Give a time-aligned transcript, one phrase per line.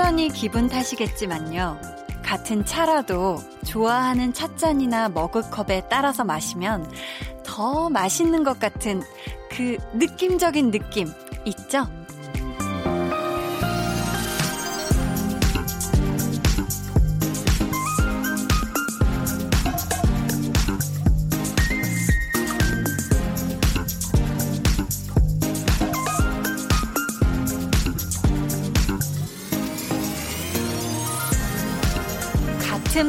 [0.00, 1.78] 순전히 기분 탓이겠지만요.
[2.22, 3.36] 같은 차라도
[3.66, 6.90] 좋아하는 찻잔이나 머그컵에 따라서 마시면
[7.44, 9.02] 더 맛있는 것 같은
[9.50, 11.06] 그 느낌적인 느낌
[11.44, 11.86] 있죠?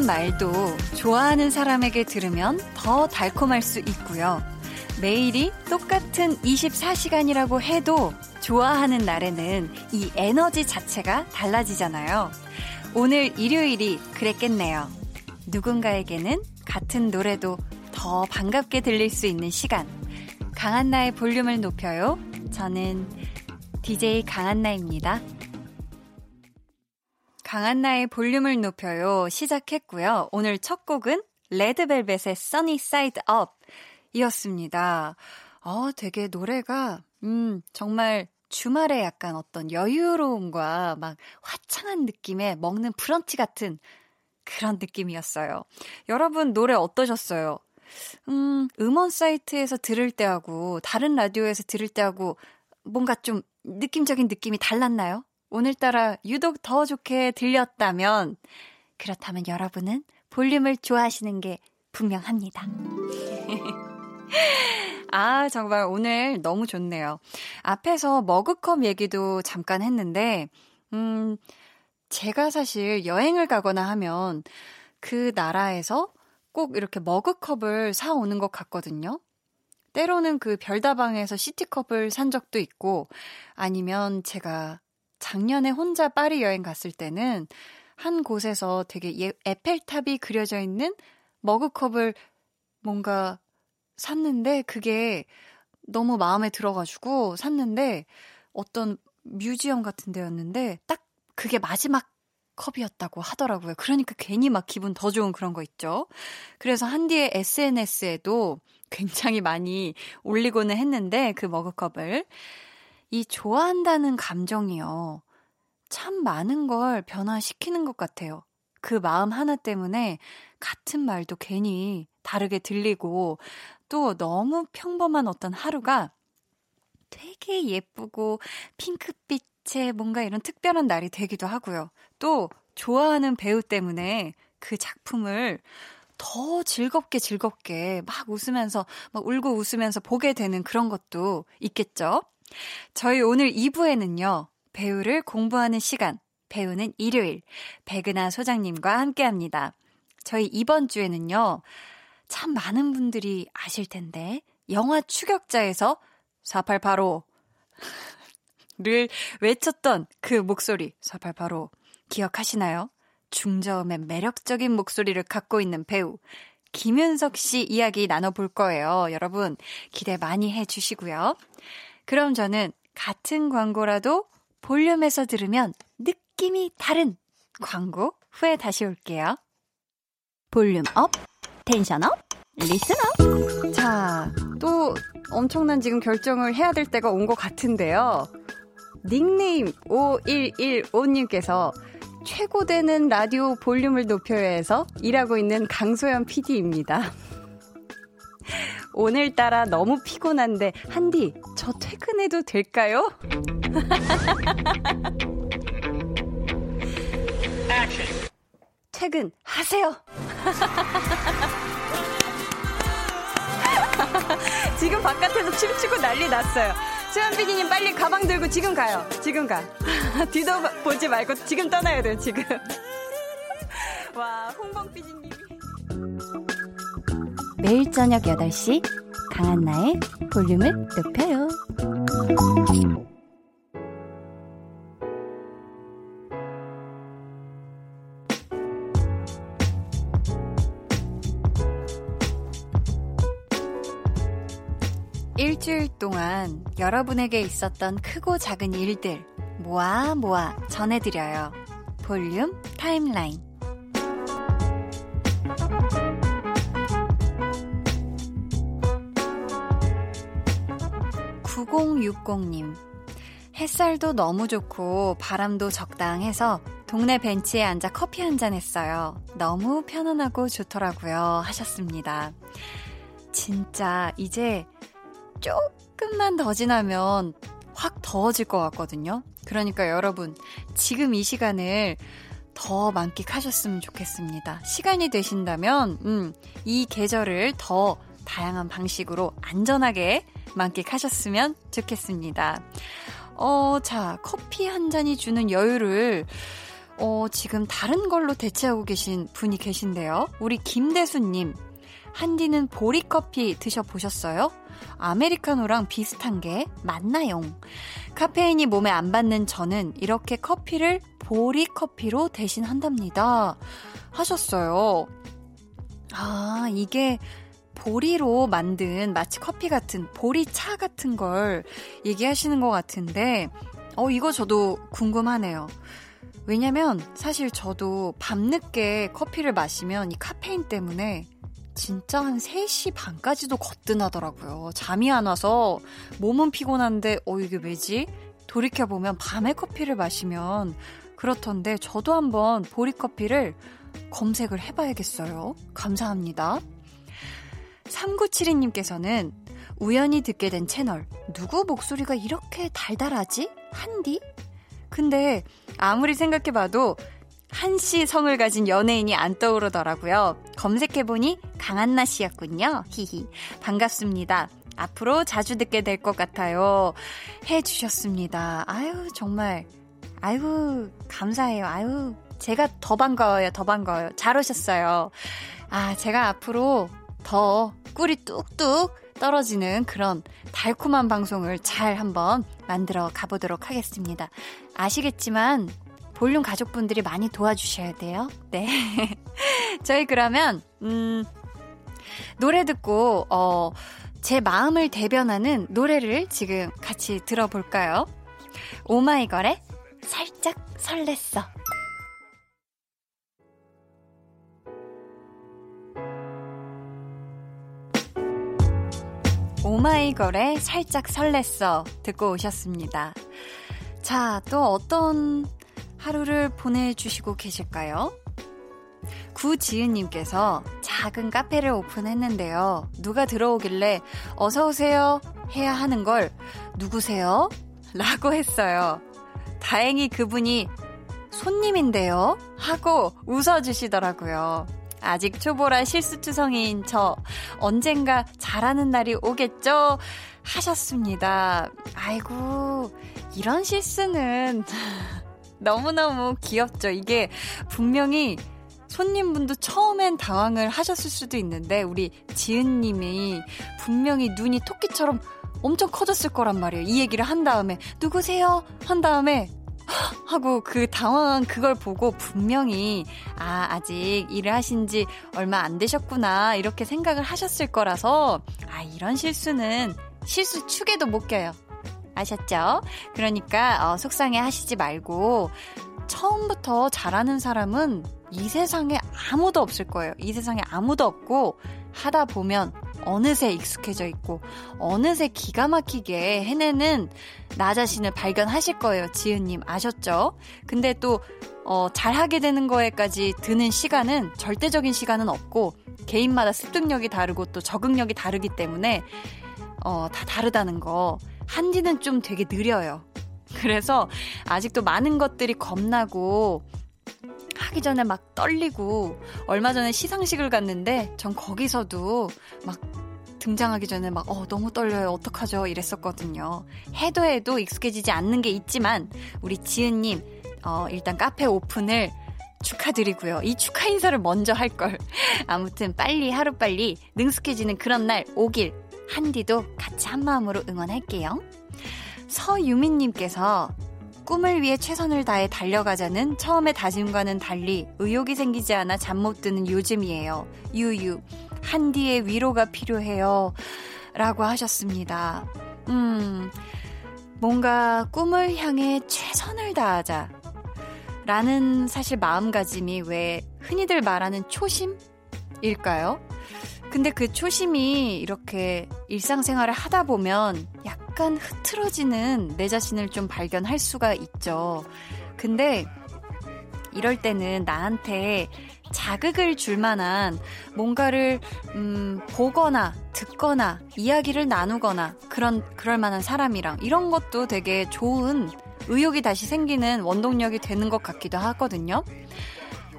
[0.06, 4.42] 말도 좋아하는 사람에게 들으면 더 달콤할 수 있고요.
[5.02, 12.32] 매일이 똑같은 24시간이라고 해도 좋아하는 날에는 이 에너지 자체가 달라지잖아요.
[12.94, 14.88] 오늘 일요일이 그랬겠네요.
[15.48, 17.58] 누군가에게는 같은 노래도
[17.92, 19.88] 더 반갑게 들릴 수 있는 시간.
[20.56, 22.20] 강한나의 볼륨을 높여요.
[22.52, 23.08] 저는
[23.82, 25.22] DJ 강한나입니다.
[27.52, 30.30] 강한나의 볼륨을 높여요 시작했고요.
[30.32, 33.52] 오늘 첫 곡은 레드벨벳의 Sunny Side Up
[34.14, 35.18] 이었습니다.
[35.60, 43.80] 어, 되게 노래가, 음, 정말 주말에 약간 어떤 여유로움과 막 화창한 느낌의 먹는 브런치 같은
[44.46, 45.66] 그런 느낌이었어요.
[46.08, 47.60] 여러분 노래 어떠셨어요?
[48.30, 52.38] 음, 음원 사이트에서 들을 때하고 다른 라디오에서 들을 때하고
[52.84, 55.26] 뭔가 좀 느낌적인 느낌이 달랐나요?
[55.52, 58.38] 오늘따라 유독 더 좋게 들렸다면,
[58.98, 61.60] 그렇다면 여러분은 볼륨을 좋아하시는 게
[61.92, 62.66] 분명합니다.
[65.12, 67.20] 아, 정말 오늘 너무 좋네요.
[67.64, 70.48] 앞에서 머그컵 얘기도 잠깐 했는데,
[70.94, 71.36] 음,
[72.08, 74.44] 제가 사실 여행을 가거나 하면
[75.02, 76.14] 그 나라에서
[76.54, 79.20] 꼭 이렇게 머그컵을 사오는 것 같거든요.
[79.92, 83.10] 때로는 그 별다방에서 시티컵을 산 적도 있고,
[83.54, 84.80] 아니면 제가
[85.22, 87.48] 작년에 혼자 파리 여행 갔을 때는
[87.96, 90.94] 한 곳에서 되게 예, 에펠탑이 그려져 있는
[91.42, 92.14] 머그컵을
[92.82, 93.40] 뭔가
[93.98, 95.26] 샀는데 그게
[95.88, 98.06] 너무 마음에 들어가지고 샀는데
[98.54, 101.06] 어떤 뮤지엄 같은 데였는데 딱
[101.36, 102.10] 그게 마지막
[102.56, 103.76] 컵이었다고 하더라고요.
[103.78, 106.08] 그러니까 괜히 막 기분 더 좋은 그런 거 있죠.
[106.58, 108.60] 그래서 한디의 SNS에도
[108.90, 109.94] 굉장히 많이
[110.24, 112.26] 올리고는 했는데 그 머그컵을
[113.12, 115.22] 이 좋아한다는 감정이요.
[115.90, 118.44] 참 많은 걸 변화시키는 것 같아요.
[118.80, 120.18] 그 마음 하나 때문에
[120.60, 123.38] 같은 말도 괜히 다르게 들리고
[123.90, 126.12] 또 너무 평범한 어떤 하루가
[127.10, 128.40] 되게 예쁘고
[128.78, 131.92] 핑크빛의 뭔가 이런 특별한 날이 되기도 하고요.
[132.18, 135.60] 또 좋아하는 배우 때문에 그 작품을
[136.18, 142.22] 더 즐겁게 즐겁게 막 웃으면서 막 울고 웃으면서 보게 되는 그런 것도 있겠죠.
[142.94, 146.20] 저희 오늘 2부에는요, 배우를 공부하는 시간,
[146.50, 147.42] 배우는 일요일,
[147.86, 149.76] 백은하 소장님과 함께 합니다.
[150.24, 151.62] 저희 이번 주에는요,
[152.28, 155.98] 참 많은 분들이 아실 텐데, 영화 추격자에서
[156.44, 157.24] 4885
[158.84, 159.10] 를
[159.42, 161.70] 외쳤던 그 목소리, 4885.
[162.10, 162.90] 기억하시나요?
[163.30, 166.18] 중저음의 매력적인 목소리를 갖고 있는 배우,
[166.72, 169.08] 김윤석 씨 이야기 나눠볼 거예요.
[169.12, 169.56] 여러분,
[169.92, 171.36] 기대 많이 해 주시고요.
[172.06, 174.26] 그럼 저는 같은 광고라도
[174.62, 177.18] 볼륨에서 들으면 느낌이 다른
[177.62, 179.36] 광고 후에 다시 올게요.
[180.50, 181.12] volume up,
[181.66, 182.18] tension up,
[182.58, 183.74] listen up.
[183.74, 184.94] 자, 또
[185.32, 188.28] 엄청난 지금 결정을 해야 될 때가 온 것 같은데요.
[189.06, 191.72] 닉네임 5115님께서
[192.26, 197.12] 최고되는 라디오 볼륨을 높여야 해서 일하고 있는 강소연 PD입니다.
[198.94, 203.08] 오늘따라 너무 피곤한데, 한디, 저 퇴근해도 될까요?
[208.92, 209.96] 퇴근 하세요!
[214.80, 216.74] 지금 바깥에서 춤추고 난리 났어요.
[217.14, 219.08] 수현 PD님 빨리 가방 들고 지금 가요.
[219.22, 219.62] 지금 가.
[220.32, 220.52] 뒤도
[220.84, 222.44] 보지 말고 지금 떠나야 돼요, 지금.
[224.16, 225.41] 와, 홍범 PD님이.
[227.72, 228.84] 매일 저녁 8시
[229.32, 229.98] 강한나의
[230.30, 231.48] 볼륨을 높여요.
[245.38, 249.24] 일주일 동안 여러분에게 있었던 크고 작은 일들
[249.60, 251.54] 모아 모아 전해드려요.
[252.04, 253.51] 볼륨 타임라인.
[261.52, 262.76] 9060님.
[263.56, 269.22] 햇살도 너무 좋고 바람도 적당해서 동네 벤치에 앉아 커피 한 잔 했어요.
[269.36, 271.42] 너무 편안하고 좋더라고요.
[271.46, 272.32] 하셨습니다.
[273.34, 274.66] 진짜 이제
[275.42, 277.34] 조금만 더 지나면
[277.74, 279.24] 확 더워질 것 같거든요.
[279.46, 280.36] 그러니까 여러분,
[280.76, 281.98] 지금 이 시간을
[282.54, 284.64] 더 만끽하셨으면 좋겠습니다.
[284.64, 286.34] 시간이 되신다면, 음,
[286.66, 287.98] 이 계절을 더
[288.32, 290.26] 다양한 방식으로 안전하게
[290.56, 292.64] 만끽하셨으면 좋겠습니다.
[293.36, 296.26] 어, 자, 커피 한 잔이 주는 여유를,
[296.98, 300.28] 어, 지금 다른 걸로 대체하고 계신 분이 계신데요.
[300.40, 301.54] 우리 김대수님.
[302.14, 304.52] 한디는 보리커피 드셔보셨어요?
[304.98, 307.42] 아메리카노랑 비슷한 게 맞나요?
[308.16, 313.58] 카페인이 몸에 안 받는 저는 이렇게 커피를 보리커피로 대신한답니다.
[314.12, 315.08] 하셨어요.
[316.14, 317.20] 아, 이게
[317.82, 321.64] 보리로 만든 마치 커피 같은 보리차 같은 걸
[322.06, 323.50] 얘기하시는 것 같은데,
[323.96, 325.68] 어, 이거 저도 궁금하네요.
[326.46, 331.28] 왜냐면 사실 저도 밤늦게 커피를 마시면 이 카페인 때문에
[331.74, 334.70] 진짜 한 3시 반까지도 거뜬하더라고요.
[334.76, 335.80] 잠이 안 와서
[336.20, 338.06] 몸은 피곤한데, 어, 이게 왜지?
[338.46, 340.76] 돌이켜보면 밤에 커피를 마시면
[341.16, 343.56] 그렇던데 저도 한번 보리커피를
[344.12, 345.56] 검색을 해봐야겠어요.
[345.74, 346.60] 감사합니다.
[347.92, 349.32] 3972님께서는
[349.80, 353.50] 우연히 듣게 된 채널, 누구 목소리가 이렇게 달달하지?
[353.72, 354.20] 한디?
[354.90, 355.44] 근데
[355.78, 356.98] 아무리 생각해봐도
[357.50, 360.42] 한씨 성을 가진 연예인이 안 떠오르더라고요.
[360.58, 362.84] 검색해보니 강한나 씨였군요.
[362.90, 363.28] 히히.
[363.62, 364.50] 반갑습니다.
[364.78, 366.94] 앞으로 자주 듣게 될 것 같아요.
[367.50, 368.64] 해주셨습니다.
[368.68, 369.66] 아유, 정말.
[370.22, 371.66] 아유, 감사해요.
[371.66, 373.50] 아유, 제가 더 반가워요.
[373.52, 374.10] 더 반가워요.
[374.16, 375.12] 잘 오셨어요.
[375.70, 376.90] 아, 제가 앞으로
[377.24, 384.30] 더 꿀이 뚝뚝 떨어지는 그런 달콤한 방송을 잘 한번 만들어 가보도록 하겠습니다.
[384.76, 385.70] 아시겠지만
[386.14, 388.30] 볼륨 가족분들이 많이 도와주셔야 돼요.
[388.52, 388.68] 네.
[389.84, 391.24] 저희 그러면, 음,
[392.38, 393.72] 노래 듣고, 어,
[394.22, 398.06] 제 마음을 대변하는 노래를 지금 같이 들어볼까요?
[398.86, 399.62] 오마이걸의
[400.04, 401.61] 살짝 설렜어.
[409.64, 413.14] 오마이걸의 살짝 설렜어 듣고 오셨습니다.
[414.02, 415.46] 자, 또 어떤
[415.98, 418.12] 하루를 보내주시고 계실까요?
[419.34, 422.90] 구지은님께서 작은 카페를 오픈했는데요.
[423.00, 424.02] 누가 들어오길래
[424.36, 425.22] 어서오세요
[425.56, 426.32] 해야 하는 걸
[426.78, 427.50] 누구세요?
[427.94, 429.00] 라고 했어요.
[429.60, 430.68] 다행히 그분이
[431.30, 432.38] 손님인데요?
[432.58, 434.81] 하고 웃어주시더라고요.
[435.02, 437.16] 아직 초보라 실수투성이인 저
[437.60, 439.98] 언젠가 잘하는 날이 오겠죠?
[440.44, 441.70] 하셨습니다.
[441.96, 442.92] 아이고,
[443.36, 444.64] 이런 실수는
[445.60, 446.90] 너무너무 귀엽죠.
[446.90, 447.30] 이게
[447.70, 448.38] 분명히
[448.88, 453.42] 손님분도 처음엔 당황을 하셨을 수도 있는데 우리 지은님이
[453.80, 455.22] 분명히 눈이 토끼처럼
[455.62, 456.84] 엄청 커졌을 거란 말이에요.
[456.86, 458.64] 이 얘기를 한 다음에 누구세요?
[458.86, 459.50] 한 다음에
[460.26, 463.06] 하고 그 당황한 그걸 보고 분명히
[463.38, 469.94] 아 아직 일을 하신 지 얼마 안 되셨구나 이렇게 생각을 하셨을 거라서 아 이런 실수는
[470.26, 471.52] 실수 축에도 못 껴요.
[472.16, 472.82] 아셨죠?
[473.16, 475.50] 그러니까 어, 속상해 하시지 말고
[476.08, 479.00] 처음부터 잘하는 사람은 이 세상에
[479.32, 480.14] 아무도 없을 거예요.
[480.18, 481.58] 이 세상에 아무도 없고
[481.94, 482.74] 하다 보면
[483.06, 484.42] 어느새 익숙해져 있고
[484.80, 487.10] 어느새 기가 막히게 해내는
[487.58, 489.12] 나 자신을 발견하실 거예요.
[489.12, 490.38] 지은님 아셨죠?
[490.68, 491.20] 근데 또
[491.64, 495.74] 어, 잘하게 되는 거에까지 드는 시간은 절대적인 시간은 없고
[496.06, 499.04] 개인마다 습득력이 다르고 또 적응력이 다르기 때문에
[499.84, 501.18] 어, 다 다르다는 거
[501.48, 503.04] 한디는 좀 되게 느려요.
[503.56, 504.10] 그래서
[504.48, 506.64] 아직도 많은 것들이 겁나고
[507.62, 512.30] 하기 전에 막 떨리고 얼마 전에 시상식을 갔는데 전 거기서도
[512.66, 512.80] 막
[513.40, 515.12] 등장하기 전에 막 어, 너무 떨려요.
[515.12, 515.68] 어떡하죠?
[515.68, 516.66] 이랬었거든요.
[516.96, 519.10] 해도 해도 익숙해지지 않는 게 있지만
[519.42, 520.22] 우리 지은님
[520.64, 522.12] 어, 일단 카페 오픈을
[522.64, 523.42] 축하드리고요.
[523.44, 524.98] 이 축하 인사를 먼저 할 걸.
[525.48, 528.74] 아무튼 빨리 하루빨리 능숙해지는 그런 날 오길
[529.10, 531.42] 한디도 같이 한 마음으로 응원할게요.
[532.28, 533.74] 서유민님께서
[534.26, 540.48] 꿈을 위해 최선을 다해 달려가자는 처음의 다짐과는 달리 의욕이 생기지 않아 잠 못 드는 요즘이에요.
[540.74, 541.22] 유유,
[541.62, 543.54] 한디의 위로가 필요해요.
[544.14, 545.46] 라고 하셨습니다.
[545.90, 546.50] 음,
[547.40, 550.30] 뭔가 꿈을 향해 최선을 다하자.
[551.26, 556.20] 라는 사실 마음가짐이 왜 흔히들 말하는 초심일까요?
[556.90, 561.01] 근데 그 초심이 이렇게 일상생활을 하다 보면 약간
[561.38, 564.84] 흐트러지는 내 자신을 좀 발견할 수가 있죠.
[565.38, 565.86] 근데
[566.94, 568.50] 이럴 때는 나한테
[568.92, 570.38] 자극을 줄 만한
[570.76, 571.40] 뭔가를
[571.76, 578.50] 음, 보거나 듣거나 이야기를 나누거나 그런 그럴 만한 사람이랑 이런 것도 되게 좋은
[578.88, 582.04] 의욕이 다시 생기는 원동력이 되는 것 같기도 하거든요.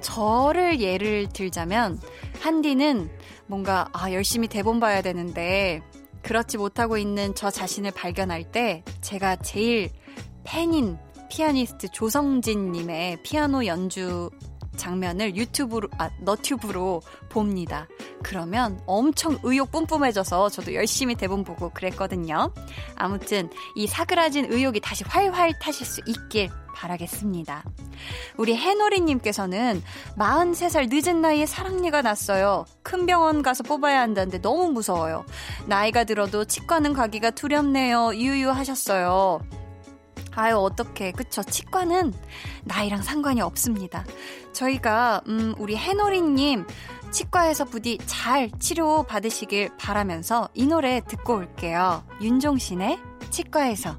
[0.01, 1.99] 저를 예를 들자면
[2.41, 3.09] 한디는
[3.47, 5.81] 뭔가 아 열심히 대본 봐야 되는데
[6.23, 9.89] 그렇지 못하고 있는 저 자신을 발견할 때 제가 제일
[10.43, 10.97] 팬인
[11.29, 14.29] 피아니스트 조성진님의 피아노 연주
[14.75, 17.87] 장면을 유튜브로, 아, 너튜브로 봅니다.
[18.23, 22.51] 그러면 엄청 의욕 뿜뿜해져서 저도 열심히 대본 보고 그랬거든요.
[22.95, 27.63] 아무튼 이 사그라진 의욕이 다시 활활 타실 수 있길 바라겠습니다.
[28.37, 29.83] 우리 해노리님께서는
[30.17, 32.65] 43살 늦은 나이에 사랑니가 났어요.
[32.81, 35.25] 큰 병원 가서 뽑아야 한다는데 너무 무서워요.
[35.67, 38.15] 나이가 들어도 치과는 가기가 두렵네요.
[38.15, 39.62] 유유하셨어요.
[40.35, 41.11] 아유, 어떡해.
[41.11, 41.43] 그쵸.
[41.43, 42.13] 치과는
[42.63, 44.03] 나이랑 상관이 없습니다.
[44.51, 46.65] 저희가, 음, 우리 해노리님,
[47.11, 52.03] 치과에서 부디 잘 치료 받으시길 바라면서 이 노래 듣고 올게요.
[52.21, 52.99] 윤종신의
[53.29, 53.97] 치과에서.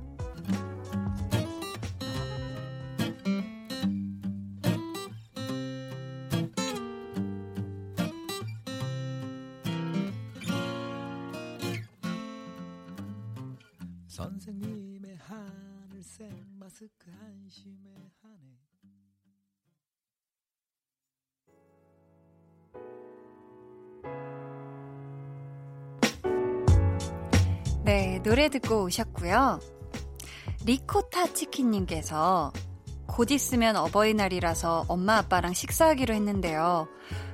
[14.09, 14.94] 선생님
[16.21, 17.91] 의 하늘색 마스크 한심해
[18.23, 18.55] 하네
[27.85, 29.59] 네, 노래 듣고 오셨고요.
[30.65, 32.53] 리코타 치킨님께서
[33.07, 36.89] 곧 있으면 어버이날이라서 엄마 아빠랑 식사하기로 했는데요.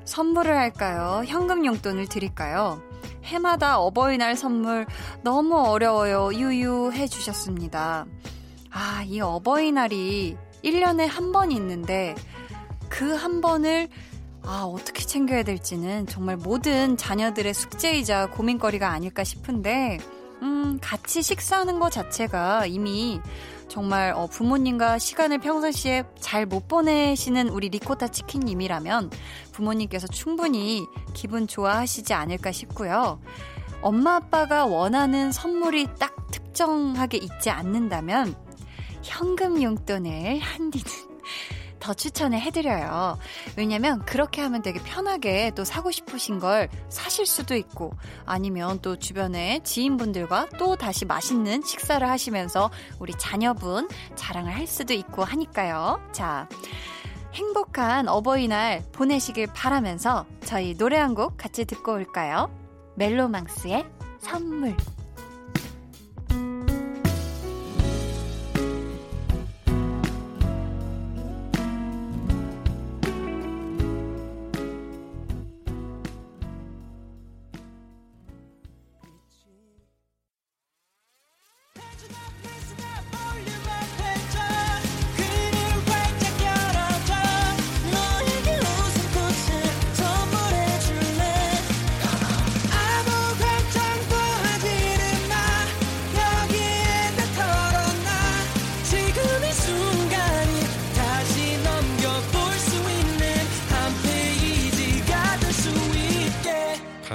[0.04, 1.22] 선물을 할까요?
[1.26, 2.82] 현금 용돈을 드릴까요?
[3.24, 4.86] 해마다 어버이날 선물
[5.22, 6.32] 너무 어려워요.
[6.32, 8.06] 유유 해주셨습니다.
[8.72, 12.14] 아, 이 어버이날이 1년에 한 번 있는데
[12.88, 13.88] 그 한 번을
[14.42, 19.98] 아, 어떻게 챙겨야 될지는 정말 모든 자녀들의 숙제이자 고민거리가 아닐까 싶은데
[20.42, 23.20] 음, 같이 식사하는 것 자체가 이미
[23.68, 29.10] 정말 어, 부모님과 시간을 평상시에 잘 못 보내시는 우리 리코타 치킨님이라면
[29.52, 33.20] 부모님께서 충분히 기분 좋아하시지 않을까 싶고요.
[33.82, 38.34] 엄마 아빠가 원하는 선물이 딱 특정하게 있지 않는다면
[39.02, 40.84] 현금 용돈을 한디는
[41.80, 43.18] 더 추천을 해드려요.
[43.56, 47.92] 왜냐면 그렇게 하면 되게 편하게 또 사고 싶으신 걸 사실 수도 있고
[48.26, 55.24] 아니면 또 주변에 지인분들과 또 다시 맛있는 식사를 하시면서 우리 자녀분 자랑을 할 수도 있고
[55.24, 56.00] 하니까요.
[56.12, 56.48] 자.
[57.32, 62.50] 행복한 어버이날 보내시길 바라면서 저희 노래 한 곡 같이 듣고 올까요?
[62.96, 63.86] 멜로망스의
[64.18, 64.76] 선물.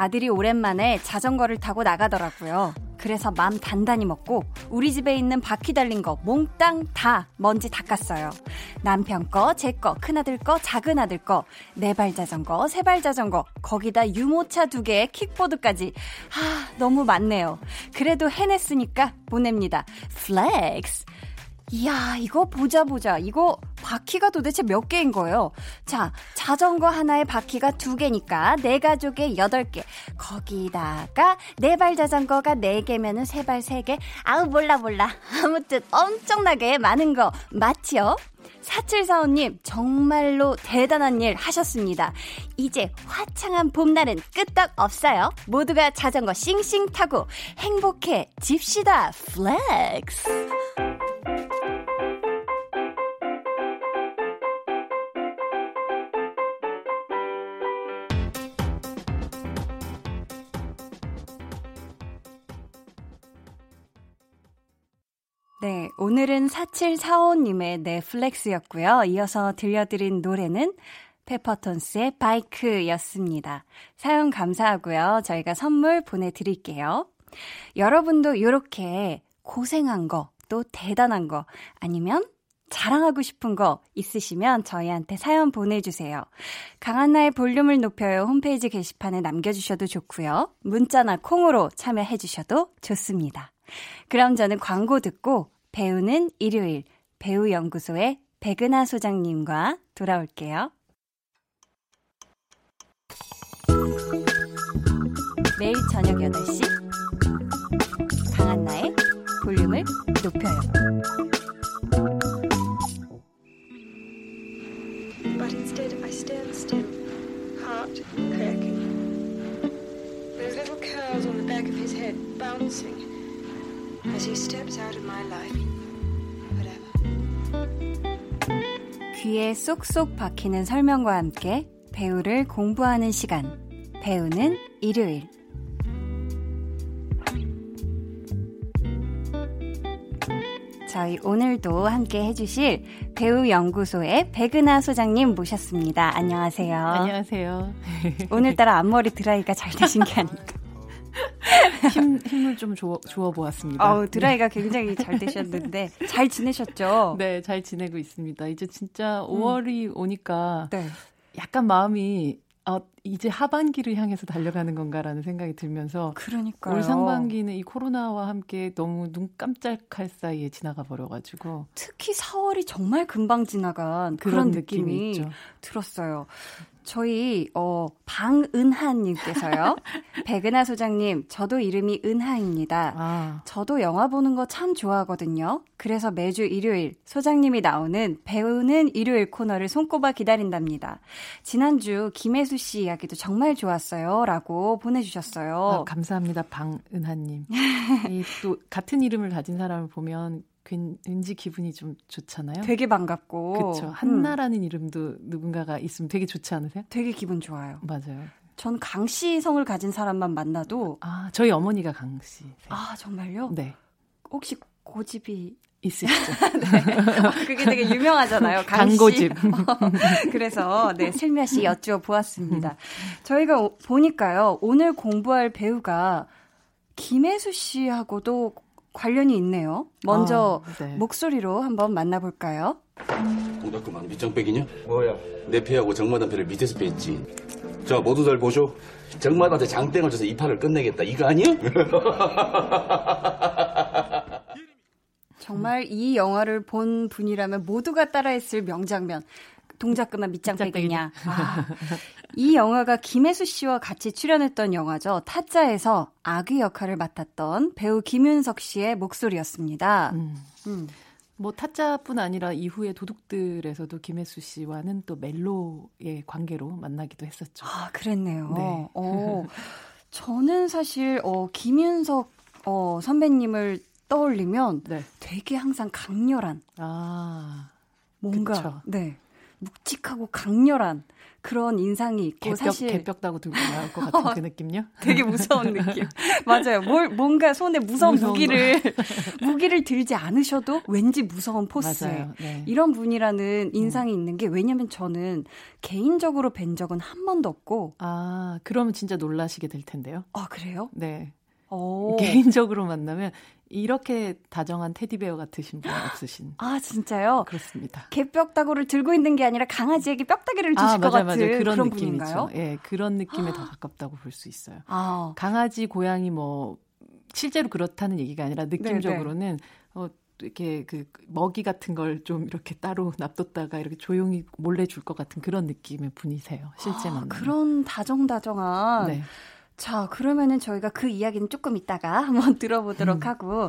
[0.00, 2.72] 아들이 오랜만에 자전거를 타고 나가더라고요.
[2.96, 8.30] 그래서 맘 단단히 먹고 우리 집에 있는 바퀴 달린 거 몽땅 다 먼지 닦았어요.
[8.82, 14.14] 남편 거, 제 거, 큰아들 거, 작은아들 거, 네 발 자전거, 세 발 자전거, 거기다
[14.14, 15.92] 유모차 두 개에 킥보드까지.
[16.34, 17.58] 아, 너무 많네요.
[17.94, 19.84] 그래도 해냈으니까 보냅니다.
[20.14, 21.04] flex.
[21.72, 23.18] 이야, 이거 보자 보자.
[23.18, 25.52] 이거 바퀴가 도대체 몇 개인 거예요?
[25.86, 29.84] 자, 자전거 하나에 바퀴가 두 개니까 네 가족에 여덟 개.
[30.18, 33.98] 거기다가 네 발 자전거가 네 개면은 세 발 세 개.
[34.24, 35.10] 아우 몰라 몰라.
[35.44, 38.16] 아무튼 엄청나게 많은 거 맞지요?
[38.62, 42.12] 4745님, 정말로 대단한 일 하셨습니다.
[42.56, 45.30] 이제 화창한 봄날은 끄떡 없어요.
[45.46, 47.26] 모두가 자전거 씽씽 타고
[47.58, 49.12] 행복해 집시다.
[49.32, 50.50] flex.
[65.62, 69.04] 네, 오늘은 4745님의 넷플렉스였고요.
[69.08, 70.72] 이어서 들려드린 노래는
[71.26, 73.66] 페퍼톤스의 바이크였습니다.
[73.98, 75.20] 사연 감사하고요.
[75.22, 77.06] 저희가 선물 보내드릴게요.
[77.76, 81.44] 여러분도 이렇게 고생한 거, 또 대단한 거,
[81.78, 82.24] 아니면
[82.70, 86.24] 자랑하고 싶은 거 있으시면 저희한테 사연 보내주세요.
[86.78, 90.54] 강한나의 볼륨을 높여요 홈페이지 게시판에 남겨주셔도 좋고요.
[90.60, 93.52] 문자나 콩으로 참여해주셔도 좋습니다.
[94.08, 96.84] 그럼 저는 광고 듣고 배우는 일요일
[97.18, 100.72] 배우연구소의 백은하 소장님과 돌아올게요.
[105.58, 106.62] 매일 저녁 8시
[108.34, 108.94] 강한나의
[109.44, 109.84] 볼륨을
[110.24, 110.60] 높여요.
[115.38, 116.86] But instead I stand still,
[117.62, 118.80] heart cracking.
[120.38, 123.09] Those little curls on the back of his head bouncing.
[129.16, 133.58] 귀에 쏙쏙 박히는 설명과 함께 배우를 공부하는 시간.
[134.02, 135.28] 배우는 일요일.
[140.88, 146.16] 저희 오늘도 함께 해주실 배우연구소의 백은하 소장님 모셨습니다.
[146.16, 146.76] 안녕하세요.
[146.76, 147.74] 안녕하세요.
[148.32, 150.59] 오늘따라 앞머리 드라이가 잘 되신 게 아닐까.
[151.92, 153.92] 힘, 힘을 좀 주어, 주어 보았습니다.
[153.92, 154.60] 어, 드라이가 네.
[154.60, 157.16] 굉장히 잘 되셨는데, 잘 지내셨죠?
[157.18, 158.46] 네, 잘 지내고 있습니다.
[158.48, 159.92] 이제 진짜 5월이 음.
[159.96, 160.86] 오니까, 네.
[161.38, 166.74] 약간 마음이, 어, 이제 하반기를 향해서 달려가는 건가라는 생각이 들면서 그러니까요.
[166.74, 173.46] 올 상반기는 이 코로나와 함께 너무 눈 깜짝할 사이에 지나가 버려가지고 특히 4월이 정말 금방
[173.46, 175.28] 지나간 그런, 그런 느낌이, 느낌이
[175.62, 176.26] 들었어요.
[176.90, 179.76] 저희 어 방은하 님께서요.
[180.26, 182.94] 백은하 소장님, 저도 이름이 은하입니다.
[182.96, 183.42] 아.
[183.44, 185.62] 저도 영화 보는 거 참 좋아하거든요.
[185.76, 190.98] 그래서 매주 일요일 소장님이 나오는 배우는 일요일 코너를 손꼽아 기다린답니다.
[191.44, 195.56] 지난주 김혜수 씨 이야기도 정말 좋았어요라고 보내 주셨어요.
[195.56, 196.42] 아, 감사합니다.
[196.50, 197.46] 방은하 님.
[198.42, 200.42] 또 같은 이름을 가진 사람을 보면
[201.08, 202.62] 왠지 기분이 좀 좋잖아요.
[202.62, 203.52] 되게 반갑고.
[203.54, 203.88] 그렇죠.
[203.88, 204.64] 한나라는 음.
[204.64, 206.84] 이름도 누군가가 있으면 되게 좋지 않으세요?
[206.90, 207.80] 되게 기분 좋아요.
[207.82, 208.24] 맞아요.
[208.56, 212.44] 전 강씨 성을 가진 사람만 만나도 아 저희 어머니가 강씨.
[212.68, 213.50] 아 정말요?
[213.54, 213.74] 네.
[214.30, 216.32] 혹시 고집이 있으시죠?
[216.70, 216.94] 네.
[217.26, 218.64] 어, 그게 되게 유명하잖아요.
[218.68, 219.32] 강고집.
[220.30, 222.76] 그래서 네 슬며시 여쭈어 보았습니다.
[223.22, 226.26] 저희가 보니까요 오늘 공부할 배우가
[226.96, 228.54] 김혜수 씨하고도
[229.00, 229.86] 관련이 있네요.
[230.04, 230.94] 먼저 아, 네.
[230.96, 232.76] 목소리로 한번 만나볼까요?
[233.62, 234.66] 동작그만 밑장빼기냐?
[234.86, 235.16] 뭐야?
[235.46, 237.24] 내 패하고 정마단 패를 밑에서 뺐지.
[237.86, 238.76] 자 모두들 보쇼.
[239.18, 241.02] 정마단한테 장땡을 줘서 이 판을 끝내겠다.
[241.02, 241.46] 이거 아니야?
[245.38, 249.22] 정말 이 영화를 본 분이라면 모두가 따라했을 명장면.
[249.78, 251.10] 동작 그만 밑장 빼기냐.
[251.24, 251.66] 아,
[252.36, 255.22] 이 영화가 김혜수 씨와 같이 출연했던 영화죠.
[255.24, 260.10] 타짜에서 아귀 역할을 맡았던 배우 김윤석 씨의 목소리였습니다.
[260.14, 260.36] 음.
[260.66, 260.88] 음.
[261.36, 267.64] 뭐 타짜뿐 아니라 이후에 도둑들에서도 김혜수 씨와는 또 멜로의 관계로 만나기도 했었죠.
[267.66, 268.52] 아, 그랬네요.
[268.54, 268.88] 네.
[268.92, 269.46] 어,
[270.10, 272.30] 저는 사실 어 김윤석
[272.66, 275.02] 어 선배님을 떠올리면 네.
[275.18, 277.70] 되게 항상 강렬한 아.
[278.18, 278.82] 뭔가 그쵸.
[278.84, 279.16] 네.
[279.60, 281.04] 묵직하고 강렬한
[281.42, 284.84] 그런 인상이 있고 개벽, 사실 개벽 다고 들고 나올 것 같은 그 느낌요?
[285.00, 286.04] 되게 무서운 느낌.
[286.46, 286.80] 맞아요.
[286.82, 288.80] 뭘 뭔가 손에 무서운, 무서운 무기를
[289.42, 292.04] 무기를 들지 않으셔도 왠지 무서운 포스.
[292.38, 292.64] 네.
[292.66, 294.18] 이런 분이라는 인상이 음.
[294.18, 295.44] 있는 게 왜냐면 저는
[295.80, 300.24] 개인적으로 뵌 적은 한 번도 없고 아, 그러면 진짜 놀라시게 될 텐데요.
[300.32, 300.90] 아, 그래요?
[300.92, 301.32] 네.
[301.70, 302.16] 오.
[302.16, 303.30] 개인적으로 만나면
[303.70, 306.54] 이렇게 다정한 테디베어 같으신 분 없으신.
[306.58, 307.44] 아 진짜요?
[307.46, 308.06] 그렇습니다.
[308.10, 311.58] 개뼈다구를 들고 있는 게 아니라 강아지에게 뼈다귀를 주실 아, 맞아, 것 같은 맞아.
[311.58, 312.48] 그런 그런 느낌인가요?
[312.52, 314.80] 예, 네, 그런 느낌에 더 가깝다고 볼 수 있어요.
[314.86, 315.32] 아.
[315.36, 316.78] 강아지, 고양이 뭐
[317.32, 319.56] 실제로 그렇다는 얘기가 아니라 느낌적으로는 네네.
[319.94, 320.08] 어,
[320.42, 325.40] 이렇게 그 먹이 같은 걸 좀 이렇게 따로 놔뒀다가 이렇게 조용히 몰래 줄 것 같은
[325.42, 326.72] 그런 느낌의 분이세요.
[326.76, 329.06] 실제 만 아, 그런 다정다정한.
[329.06, 329.22] 네.
[329.80, 333.26] 자, 그러면은 저희가 그 이야기는 조금 이따가 한번 들어보도록 음.
[333.26, 333.68] 하고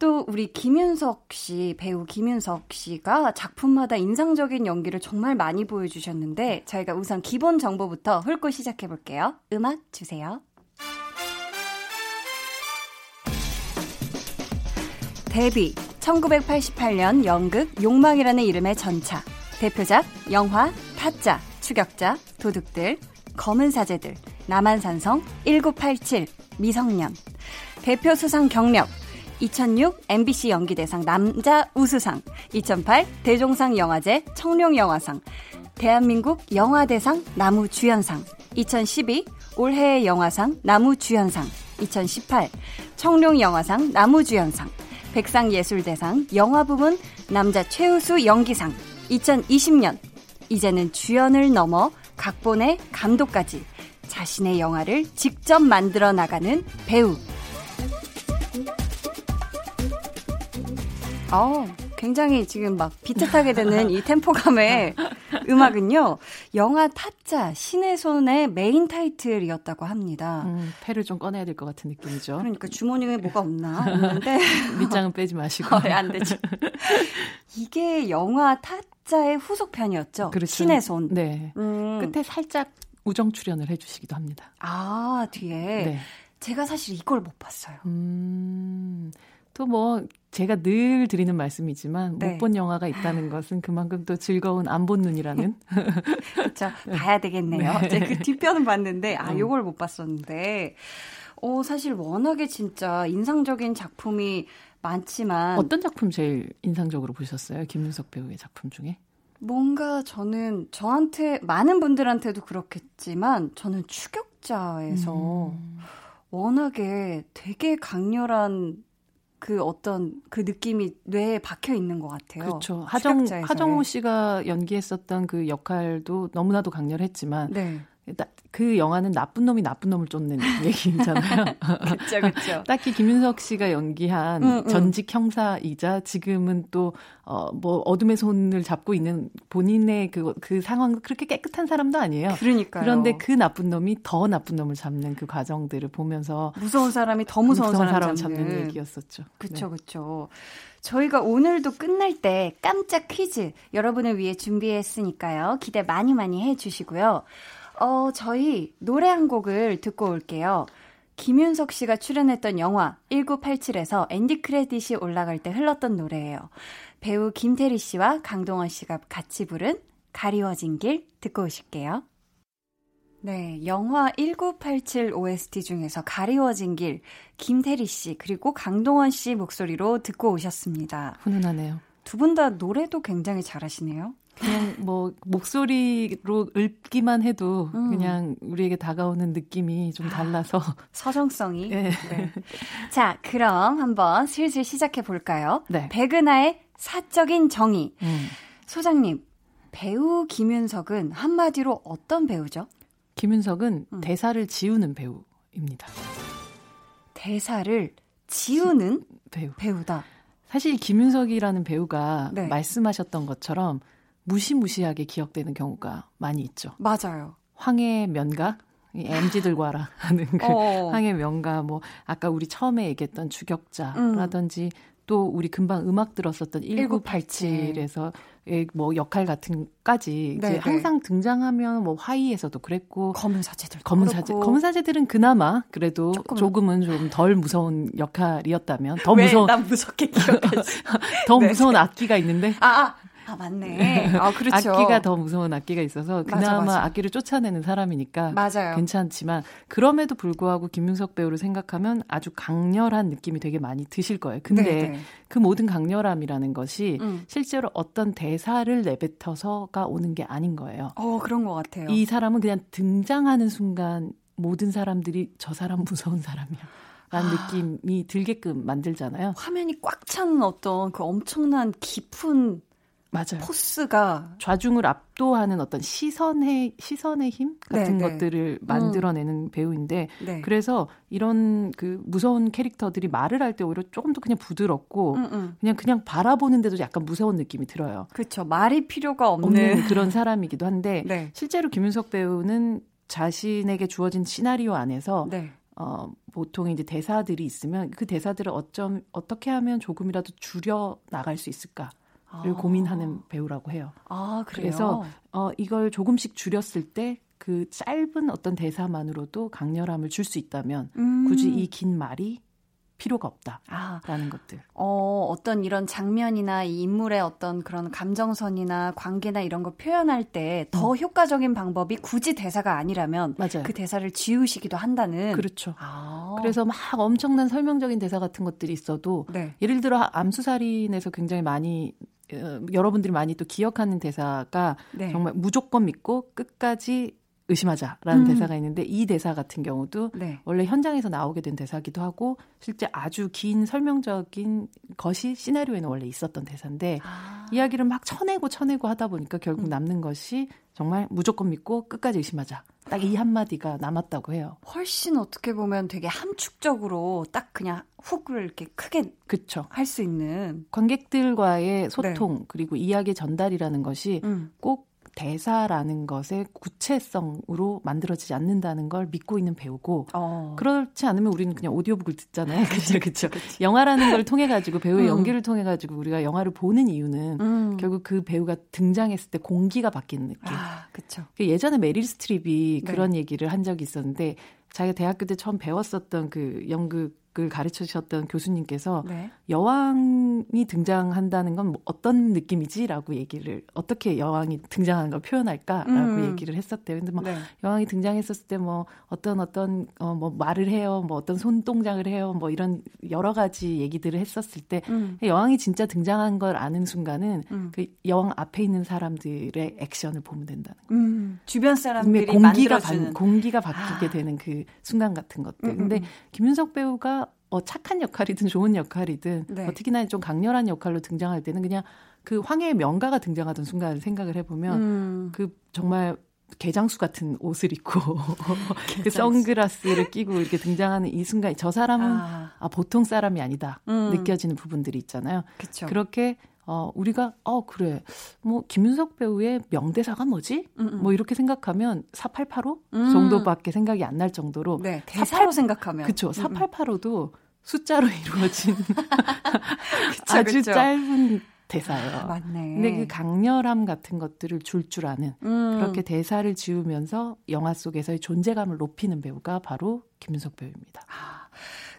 [0.00, 7.22] 또 우리 김윤석 씨, 배우 김윤석 씨가 작품마다 인상적인 연기를 정말 많이 보여주셨는데 저희가 우선
[7.22, 9.36] 기본 정보부터 훑고 시작해 볼게요.
[9.52, 10.40] 음악 주세요.
[15.26, 19.22] 데뷔 1988년 연극 욕망이라는 이름의 전차
[19.60, 22.98] 대표작 영화 타짜 추격자 도둑들
[23.36, 26.26] 검은 사제들 남한산성 1987
[26.58, 27.14] 미성년.
[27.82, 28.88] 대표 수상 경력
[29.40, 35.20] 2006 MBC 연기대상 남자 우수상, 2008 대종상 영화제 청룡영화상,
[35.74, 38.24] 대한민국 영화대상 나무주연상,
[38.54, 39.24] 2012
[39.56, 41.44] 올해의 영화상 나무주연상,
[41.80, 42.48] 2018
[42.94, 44.70] 청룡영화상 나무주연상,
[45.12, 48.72] 백상예술대상 영화부문 남자 최우수 연기상,
[49.10, 49.98] 2020년
[50.48, 53.64] 이제는 주연을 넘어 각본의 감독까지
[54.16, 57.16] 자신의 영화를 직접 만들어 나가는 배우.
[61.32, 64.94] 어, 굉장히 지금 막 비뜻하게 되는 이 템포감의
[65.48, 66.18] 음악은요,
[66.54, 70.42] 영화 타짜, 신의 손의 메인 타이틀이었다고 합니다.
[70.44, 72.36] 음, 패를 좀 꺼내야 될 것 같은 느낌이죠.
[72.36, 73.78] 그러니까 주머니에 뭐가 없나?
[73.88, 74.38] 없는데.
[74.78, 75.72] 밑장은 빼지 마시고.
[75.74, 76.36] 어, 안 되죠.
[77.56, 80.32] 이게 영화 타짜의 후속편이었죠.
[80.32, 80.54] 그렇죠.
[80.54, 81.08] 신의 손.
[81.08, 81.54] 네.
[81.56, 81.98] 음.
[82.12, 82.68] 끝에 살짝
[83.04, 84.52] 우정 출연을 해주시기도 합니다.
[84.60, 85.54] 아, 뒤에.
[85.56, 85.98] 네.
[86.40, 87.76] 제가 사실 이걸 못 봤어요.
[87.86, 89.10] 음,
[89.54, 92.30] 또 뭐 제가 늘 드리는 말씀이지만 네.
[92.32, 95.54] 못본 영화가 있다는 것은 그만큼 또 즐거운 안 본 눈이라는.
[96.34, 96.70] 그렇죠.
[96.96, 97.78] 봐야 되겠네요.
[97.80, 98.00] 네.
[98.00, 99.64] 그 뒷편은 봤는데 아 요걸 음.
[99.66, 100.74] 못 봤었는데.
[101.44, 104.46] 어 사실 워낙에 진짜 인상적인 작품이
[104.80, 107.64] 많지만 어떤 작품 제일 인상적으로 보셨어요?
[107.66, 108.96] 김윤석 배우의 작품 중에?
[109.42, 115.78] 뭔가 저는 저한테 많은 분들한테도 그렇겠지만 저는 추격자에서 음.
[116.30, 118.84] 워낙에 되게 강렬한
[119.40, 122.44] 그 어떤 그 느낌이 뇌에 박혀 있는 것 같아요.
[122.44, 122.84] 그렇죠.
[122.86, 127.80] 하정 하정우 씨가 연기했었던 그 역할도 너무나도 강렬했지만 네.
[128.50, 131.44] 그 영화는 나쁜 놈이 나쁜 놈을 쫓는 얘기잖아요.
[131.60, 132.64] 그렇죠, 그렇죠.
[132.68, 134.68] 딱히 김윤석 씨가 연기한 음, 음.
[134.68, 136.92] 전직 형사이자 지금은 또
[137.24, 142.34] 어 뭐 어둠의 손을 잡고 있는 본인의 그, 그 상황 그렇게 깨끗한 사람도 아니에요.
[142.38, 147.42] 그러니까 그런데 그 나쁜 놈이 더 나쁜 놈을 잡는 그 과정들을 보면서 무서운 사람이 더
[147.42, 149.24] 무서운, 무서운 사람, 사람 잡는 얘기였었죠.
[149.38, 149.70] 그렇죠, 네.
[149.70, 150.28] 그렇죠.
[150.80, 155.58] 저희가 오늘도 끝날 때 깜짝 퀴즈 여러분을 위해 준비했으니까요.
[155.60, 157.22] 기대 많이 많이 해주시고요.
[157.82, 160.66] 어, 저희 노래 한 곡을 듣고 올게요.
[161.16, 166.48] 김윤석 씨가 출연했던 영화 1987에서 엔디 크레딧이 올라갈 때 흘렀던 노래예요.
[167.00, 169.80] 배우 김태리 씨와 강동원 씨가 같이 부른
[170.12, 172.04] 가리워진 길 듣고 오실게요.
[173.24, 177.02] 네, 영화 1987 OST 중에서 가리워진 길,
[177.36, 181.16] 김태리 씨, 그리고 강동원 씨 목소리로 듣고 오셨습니다.
[181.20, 181.80] 훈훈하네요.
[182.04, 184.14] 두 분 다 노래도 굉장히 잘하시네요.
[184.42, 187.90] 그냥 뭐 목소리로 읊기만 해도 음.
[187.90, 190.60] 그냥 우리에게 다가오는 느낌이 좀 달라서
[190.92, 191.68] 서정성이.
[191.68, 191.90] 네.
[192.10, 192.32] 네.
[192.90, 195.62] 자, 그럼 한번 슬슬 시작해 볼까요?
[195.68, 195.88] 네.
[195.90, 197.94] 백은하의 사적인 정의.
[198.02, 198.26] 음.
[198.66, 199.24] 소장님,
[199.70, 202.66] 배우 김윤석은 한마디로 어떤 배우죠?
[203.14, 204.00] 김윤석은 음.
[204.00, 205.86] 대사를 지우는 배우입니다.
[207.14, 207.94] 대사를
[208.26, 209.52] 지우는 배우.
[209.56, 210.04] 배우다.
[210.48, 212.46] 사실 김윤석이라는 배우가 네.
[212.48, 213.80] 말씀하셨던 것처럼
[214.24, 216.70] 무시무시하게 기억되는 경우가 많이 있죠.
[216.78, 217.36] 맞아요.
[217.54, 218.58] 황해 면가
[218.94, 220.90] MZ들과 하는 그 어.
[220.90, 224.70] 황해 명가 뭐 아까 우리 처음에 얘기했던 주격자라든지 음.
[225.06, 228.12] 또 우리 금방 음악 들었었던 1987에서
[228.72, 230.58] 뭐 역할 같은까지 이제 네, 네.
[230.58, 236.82] 항상 등장하면 뭐 화이에서도 그랬고 검은 사제들 검은 사제 검은 사제들은 그나마 그래도 조금은, 조금은
[236.82, 240.82] 좀 덜 무서운 역할이었다면 더 무서운 난 무섭게 기억했지
[241.26, 241.48] 더 네.
[241.48, 242.94] 무서운 악기가 있는데 아, 아.
[243.26, 244.16] 아, 맞네.
[244.18, 244.72] 아, 그렇죠.
[244.72, 246.84] 악기가 더 무서운 악기가 있어서 그나마 맞아, 맞아.
[246.84, 248.76] 악기를 쫓아내는 사람이니까 맞아요.
[248.76, 254.40] 괜찮지만 그럼에도 불구하고 김윤석 배우를 생각하면 아주 강렬한 느낌이 되게 많이 드실 거예요.
[254.42, 254.88] 근데 네네.
[254.88, 254.98] 네.
[255.28, 257.24] 그 모든 강렬함이라는 것이 음.
[257.26, 260.90] 실제로 어떤 대사를 내뱉어서가 오는 게 아닌 거예요.
[260.96, 261.88] 어, 그런 것 같아요.
[261.88, 266.60] 이 사람은 그냥 등장하는 순간 모든 사람들이 저 사람 무서운 사람이야.
[267.10, 267.46] 라는 아.
[267.52, 269.34] 느낌이 들게끔 만들잖아요.
[269.36, 272.60] 화면이 꽉 찬 어떤 그 엄청난 깊은
[273.12, 273.40] 맞아요.
[273.42, 277.98] 포스가 좌중을 압도하는 어떤 시선의 시선의 힘 같은 네네.
[277.98, 278.12] 네.
[278.12, 278.66] 것들을 음.
[278.66, 279.50] 만들어내는 음.
[279.50, 280.40] 배우인데 네.
[280.40, 285.28] 그래서 이런 그 무서운 캐릭터들이 말을 할 때 오히려 조금 더 그냥 부드럽고 음음.
[285.34, 285.56] 음.
[285.60, 288.08] 그냥 그냥 바라보는데도 약간 무서운 느낌이 들어요.
[288.14, 288.44] 그렇죠.
[288.44, 291.30] 말이 필요가 없는, 없는 그런 사람이기도 한데 네.
[291.34, 295.50] 실제로 김윤석 배우는 자신에게 주어진 시나리오 안에서 네.
[295.76, 301.90] 어, 보통 이제 대사들이 있으면 그 대사들을 어쩜 어떻게 하면 조금이라도 줄여 나갈 수 있을까?
[302.44, 302.56] 를 아.
[302.56, 303.92] 고민하는 배우라고 해요.
[304.08, 304.62] 아, 그래요?
[304.66, 311.24] 그래서 어, 이걸 조금씩 줄였을 때 그 짧은 어떤 대사만으로도 강렬함을 줄 수 있다면 음.
[311.26, 312.38] 굳이 이 긴 말이
[312.98, 314.62] 필요가 없다라는 아, 것들.
[314.74, 320.96] 어, 어떤 이런 장면이나 이 인물의 어떤 그런 감정선이나 관계나 이런 거 표현할 때더 음.
[320.96, 323.64] 효과적인 방법이 굳이 대사가 아니라면 맞아요.
[323.64, 325.32] 그 대사를 지우시기도 한다는.
[325.32, 325.74] 그렇죠.
[325.80, 326.36] 아.
[326.38, 329.56] 그래서 막 엄청난 설명적인 대사 같은 것들이 있어도 네.
[329.60, 332.21] 예를 들어 암수살인에서 굉장히 많이 어,
[332.72, 335.10] 여러분들이 많이 또 기억하는 대사가 네.
[335.10, 337.16] 정말 무조건 믿고 끝까지
[337.48, 338.26] 의심하자라는 음.
[338.26, 340.40] 대사가 있는데 이 대사 같은 경우도 네.
[340.44, 347.00] 원래 현장에서 나오게 된 대사기도 하고 실제 아주 긴 설명적인 것이 시나리오에는 원래 있었던 대사인데
[347.02, 347.46] 아.
[347.52, 349.68] 이야기를 막 쳐내고 쳐내고 하다 보니까 결국 음.
[349.68, 352.64] 남는 것이 정말 무조건 믿고 끝까지 의심하자.
[352.92, 354.58] 딱 이 한마디가 남았다고 해요.
[354.74, 359.66] 훨씬 어떻게 보면 되게 함축적으로 딱 그냥 훅을 이렇게 크게 그쵸.
[359.70, 362.44] 할 수 있는 관객들과의 소통 네.
[362.48, 364.52] 그리고 이야기 전달이라는 것이 음.
[364.60, 370.54] 꼭 대사라는 것의 구체성으로 만들어지지 않는다는 걸 믿고 있는 배우고 어.
[370.58, 372.64] 그렇지 않으면 우리는 그냥 오디오북을 듣잖아요.
[372.98, 373.28] 그렇죠, 그렇죠.
[373.60, 375.08] 영화라는 걸 통해 가지고 배우의 음.
[375.08, 377.76] 연기를 통해 가지고 우리가 영화를 보는 이유는 음.
[377.76, 380.42] 결국 그 배우가 등장했을 때 공기가 바뀌는 느낌.
[380.44, 381.24] 아, 그렇죠.
[381.38, 382.92] 예전에 메릴 스트립이 네.
[382.92, 384.36] 그런 얘기를 한 적이 있었는데
[384.72, 389.30] 자기가 대학교 때 처음 배웠었던 그 연극 을 가르쳐 주셨던 교수님께서 네.
[389.48, 396.30] 여왕이 등장한다는 건뭐 어떤 느낌이지라고 얘기를 어떻게 여왕이 등장하는 걸 표현할까라고 음.
[396.30, 396.98] 얘기를 했었대요.
[396.98, 397.36] 근데 뭐 네.
[397.64, 402.50] 여왕이 등장했었을 때 뭐 어떤 어떤 어 뭐 말을 해요, 뭐 어떤 손동작을 해요, 뭐
[402.50, 405.18] 이런 여러 가지 얘기들을 했었을 때 음.
[405.22, 407.72] 여왕이 진짜 등장한 걸 아는 순간은 음.
[407.74, 411.02] 그 여왕 앞에 있는 사람들의 액션을 보면 된다는 거예요.
[411.02, 411.40] 음.
[411.46, 414.10] 주변 사람들이 공기가 바, 공기가 바뀌게 아.
[414.10, 415.68] 되는 그 순간 같은 것들.
[415.68, 417.21] 음, 음, 근데 김윤석 배우가
[417.52, 419.66] 어, 착한 역할이든 좋은 역할이든 네.
[419.66, 421.82] 어, 특히나 좀 강렬한 역할로 등장할 때는 그냥
[422.24, 425.32] 그 황해의 명가가 등장하던 순간을 생각을 해보면 음.
[425.34, 426.16] 그 정말
[426.58, 428.00] 개장수 같은 옷을 입고
[429.04, 434.08] 그 선글라스를 끼고 이렇게 등장하는 이 순간 저 사람은 아, 아 보통 사람이 아니다 음.
[434.12, 435.44] 느껴지는 부분들이 있잖아요.
[435.58, 435.84] 그쵸.
[435.84, 438.02] 그렇게 어 우리가 어 그래
[438.40, 440.68] 뭐 김윤석 배우의 명대사가 뭐지?
[440.78, 441.02] 음음.
[441.02, 443.12] 뭐 이렇게 생각하면 4885 음.
[443.12, 446.30] 정도밖에 생각이 안 날 정도로 네, 대사로 48, 생각하면 그렇죠.
[446.30, 450.72] 4885도 숫자로 이루어진 그쵸, 아주 그쵸.
[450.72, 452.18] 짧은 대사예요.
[452.18, 452.74] 아, 맞네.
[452.74, 455.78] 근데 그 강렬함 같은 것들을 줄줄 아는 음.
[455.80, 461.00] 그렇게 대사를 지우면서 영화 속에서의 존재감을 높이는 배우가 바로 김윤석 배우입니다.
[461.08, 461.48] 아,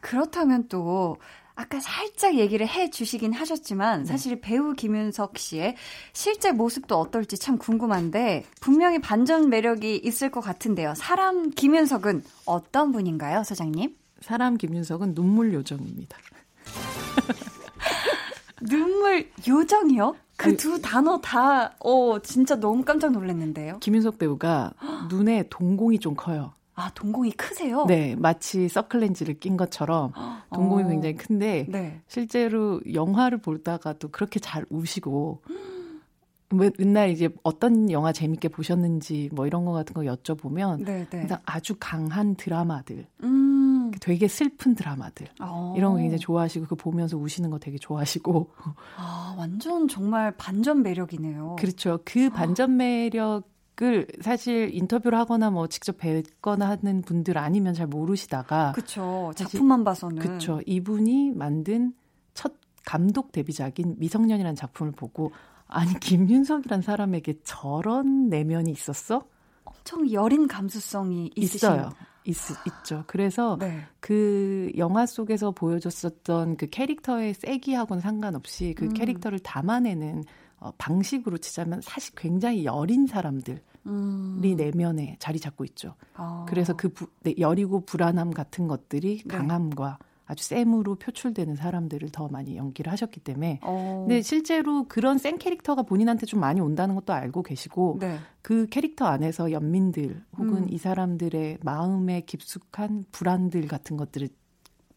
[0.01, 1.17] 그렇다면 또
[1.55, 4.05] 아까 살짝 얘기를 해 주시긴 하셨지만 네.
[4.05, 5.75] 사실 배우 김윤석 씨의
[6.11, 10.95] 실제 모습도 어떨지 참 궁금한데 분명히 반전 매력이 있을 것 같은데요.
[10.95, 13.95] 사람 김윤석은 어떤 분인가요, 소장님?
[14.21, 16.17] 사람 김윤석은 눈물 요정입니다.
[18.61, 20.15] 눈물 요정이요?
[20.37, 23.79] 그 두 단어 다, 어, 진짜 너무 깜짝 놀랐는데요.
[23.79, 24.73] 김윤석 배우가
[25.09, 26.53] 눈에 동공이 좀 커요.
[26.75, 27.85] 아, 동공이 크세요?
[27.85, 30.11] 네, 마치 서클렌즈를 낀 것처럼
[30.53, 30.87] 동공이 어.
[30.87, 32.01] 굉장히 큰데 네.
[32.07, 35.41] 실제로 영화를 보다가도 그렇게 잘 우시고
[36.77, 41.27] 맨날 이제 어떤 영화 재밌게 보셨는지 뭐 이런 거 같은 거 여쭤보면 네, 네.
[41.45, 43.91] 아주 강한 드라마들, 음.
[43.99, 45.73] 되게 슬픈 드라마들 어.
[45.77, 48.49] 이런 거 굉장히 좋아하시고 그 보면서 우시는 거 되게 좋아하시고
[48.97, 51.55] 아 완전 정말 반전 매력이네요.
[51.59, 51.99] 그렇죠.
[52.05, 53.43] 그 반전 매력
[53.81, 59.31] 을 사실 인터뷰를 하거나 뭐 직접 뵙거나 하는 분들 아니면 잘 모르시다가 그렇죠.
[59.35, 60.61] 작품만 봐서는 그렇죠.
[60.67, 61.93] 이분이 만든
[62.35, 62.53] 첫
[62.85, 65.31] 감독 데뷔작인 미성년이라는 작품을 보고
[65.67, 69.25] 아니 김윤석이란 사람에게 저런 내면이 있었어?
[69.63, 71.69] 엄청 여린 감수성이 있으신...
[71.69, 71.89] 있어요.
[72.25, 73.03] 있, 있죠.
[73.07, 73.81] 그래서 네.
[73.99, 78.93] 그 영화 속에서 보여줬었던 그 캐릭터의 세기하고는 상관없이 그 음.
[78.93, 80.23] 캐릭터를 담아내는
[80.63, 84.39] 어, 방식으로 치자면 사실 굉장히 여린 사람들이 음.
[84.41, 85.95] 내면에 자리 잡고 있죠.
[86.13, 86.45] 아.
[86.47, 89.37] 그래서 그 부, 네, 여리고 불안함 같은 것들이 네.
[89.37, 94.05] 강함과 아주 쌤으로 표출되는 사람들을 더 많이 연기를 하셨기 때문에 어.
[94.07, 98.17] 근데 실제로 그런 센 캐릭터가 본인한테 좀 많이 온다는 것도 알고 계시고 네.
[98.41, 100.67] 그 캐릭터 안에서 연민들 혹은 음.
[100.69, 104.29] 이 사람들의 마음에 깊숙한 불안들 같은 것들을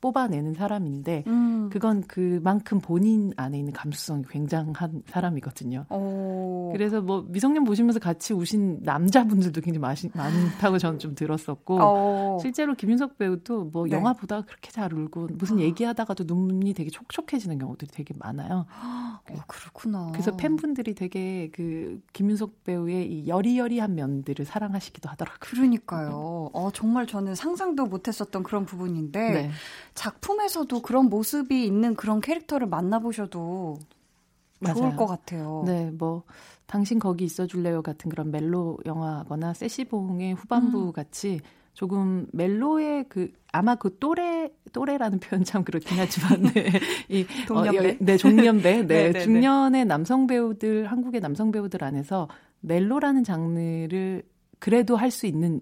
[0.00, 1.68] 뽑아내는 사람인데 음.
[1.70, 5.86] 그건 그만큼 본인 안에 있는 감수성이 굉장한 사람이거든요.
[5.90, 6.70] 오.
[6.72, 12.38] 그래서 뭐 미성년 보시면서 같이 우신 남자분들도 굉장히 마시, 많다고 저는 좀 들었었고 오.
[12.40, 13.92] 실제로 김윤석 배우도 뭐 네.
[13.92, 15.60] 영화 보다가 그렇게 잘 울고 무슨 아.
[15.62, 18.66] 얘기하다가도 눈이 되게 촉촉해지는 경우들이 되게 많아요.
[19.30, 20.10] 오, 그렇구나.
[20.12, 25.38] 그래서 팬분들이 되게 그 김윤석 배우의 이 여리여리한 면들을 사랑하시기도 하더라고요.
[25.40, 26.50] 그러니까요.
[26.52, 29.50] 어, 정말 저는 상상도 못했었던 그런 부분인데 네.
[29.96, 33.78] 작품에서도 그런 모습이 있는 그런 캐릭터를 만나보셔도
[34.60, 34.76] 맞아요.
[34.76, 35.64] 좋을 것 같아요.
[35.66, 36.22] 네, 뭐
[36.66, 40.92] 당신 거기 있어줄래요 같은 그런 멜로 영화거나 세시봉의 후반부 음.
[40.92, 41.40] 같이
[41.74, 46.70] 조금 멜로의 그 아마 그 또래 또래라는 표현 참 그렇긴 하지만 네.
[47.08, 52.28] 이 동년배 어, 네 종년배 네, 네, 네 중년의 남성 배우들 한국의 남성 배우들 안에서
[52.60, 54.22] 멜로라는 장르를
[54.58, 55.60] 그래도 할 수 있는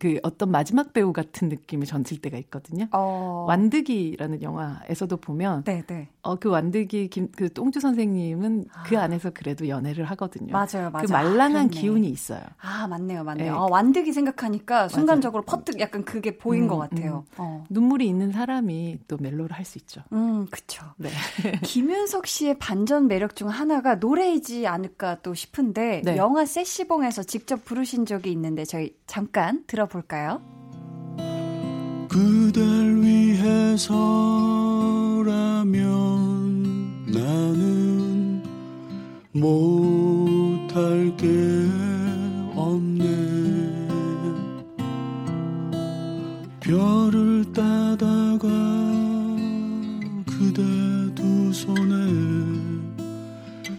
[0.00, 2.86] 그 어떤 마지막 배우 같은 느낌이 전칠 때가 있거든요.
[2.92, 3.44] 어.
[3.46, 6.08] 완득이라는 영화에서도 보면 네, 네.
[6.22, 8.82] 어, 그 완득이 김, 그 똥주 선생님은 아.
[8.84, 10.52] 그 안에서 그래도 연애를 하거든요.
[10.52, 11.06] 맞아요, 맞아요.
[11.06, 12.40] 그 말랑한 아, 기운이 있어요.
[12.62, 13.52] 아, 맞네요, 맞네요.
[13.52, 13.58] 네.
[13.58, 15.58] 어, 완득이 생각하니까 순간적으로 맞아요.
[15.64, 17.24] 퍼뜩 약간 그게 보인 음, 것 같아요.
[17.32, 17.34] 음.
[17.36, 17.64] 어.
[17.68, 20.00] 눈물이 있는 사람이 또 멜로를 할 수 있죠.
[20.14, 20.84] 음, 그쵸.
[20.96, 21.10] 네.
[21.62, 26.16] 김윤석 씨의 반전 매력 중 하나가 노래이지 않을까 또 싶은데 네.
[26.16, 30.40] 영화 세시봉에서 직접 부르신 적이 있는데 저희 잠깐 들어 볼까요?
[32.08, 33.86] 그댈 위해서라면
[37.06, 38.42] 나는
[39.32, 41.26] 못할 게
[42.54, 43.88] 없네
[46.60, 48.48] 별을 따다가
[50.26, 50.62] 그대
[51.14, 51.94] 두 손에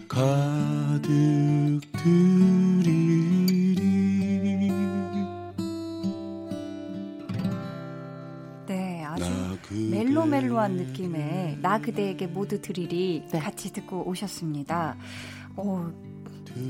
[0.08, 1.41] 가득
[10.32, 13.38] 멜로멜로한 느낌의 나 그대에게 모두 드리리 네.
[13.38, 14.96] 같이 듣고 오셨습니다.
[15.56, 15.92] 어,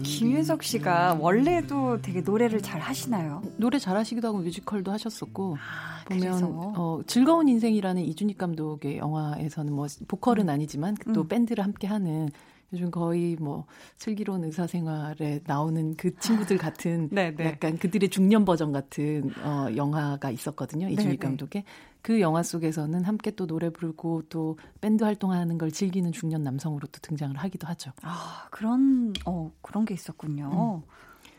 [0.03, 3.42] 김윤석 씨가 원래도 되게 노래를 잘 하시나요?
[3.57, 6.42] 노래 잘 하시기도 하고 뮤지컬도 하셨었고 아, 보면
[6.77, 10.51] 어, 즐거운 인생이라는 이준익 감독의 영화에서는 뭐 보컬은 음.
[10.51, 11.29] 아니지만 또 음.
[11.29, 12.29] 밴드를 함께 하는
[12.72, 17.46] 요즘 거의 뭐 슬기로운 의사 생활에 나오는 그 친구들 같은 네, 네.
[17.46, 20.88] 약간 그들의 중년 버전 같은 어, 영화가 있었거든요.
[20.88, 21.16] 이준익 네, 네.
[21.16, 21.64] 감독의
[22.02, 26.98] 그 영화 속에서는 함께 또 노래 부르고 또 밴드 활동하는 걸 즐기는 중년 남성으로 또
[27.00, 27.92] 등장을 하기도 하죠.
[28.02, 30.82] 아 그런 어 그런 게 있었군요.
[30.84, 30.90] 음.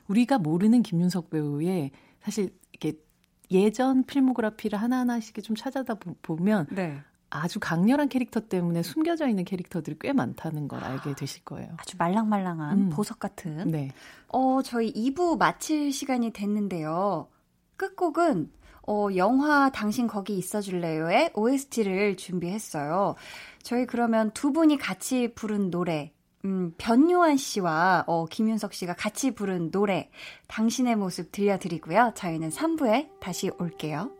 [0.07, 2.97] 우리가 모르는 김윤석 배우의 사실 이렇게
[3.51, 7.01] 예전 필모그래피를 하나하나씩 좀 찾아다 보면 네.
[7.29, 11.69] 아주 강렬한 캐릭터 때문에 숨겨져 있는 캐릭터들이 꽤 많다는 걸 알게 되실 거예요.
[11.77, 12.89] 아주 말랑말랑한 음.
[12.89, 13.69] 보석 같은.
[13.69, 13.91] 네.
[14.29, 17.27] 어, 저희 2부 마칠 시간이 됐는데요.
[17.75, 18.51] 끝곡은
[18.87, 23.15] 어, 영화 당신 거기 있어줄래요의 OST를 준비했어요.
[23.61, 26.11] 저희 그러면 두 분이 같이 부른 노래,
[26.45, 30.09] 음, 변요한 씨와 어, 김윤석 씨가 같이 부른 노래,
[30.47, 32.11] 당신의 모습 들려드리고요.
[32.15, 34.11] 저희는 3부에 다시 올게요.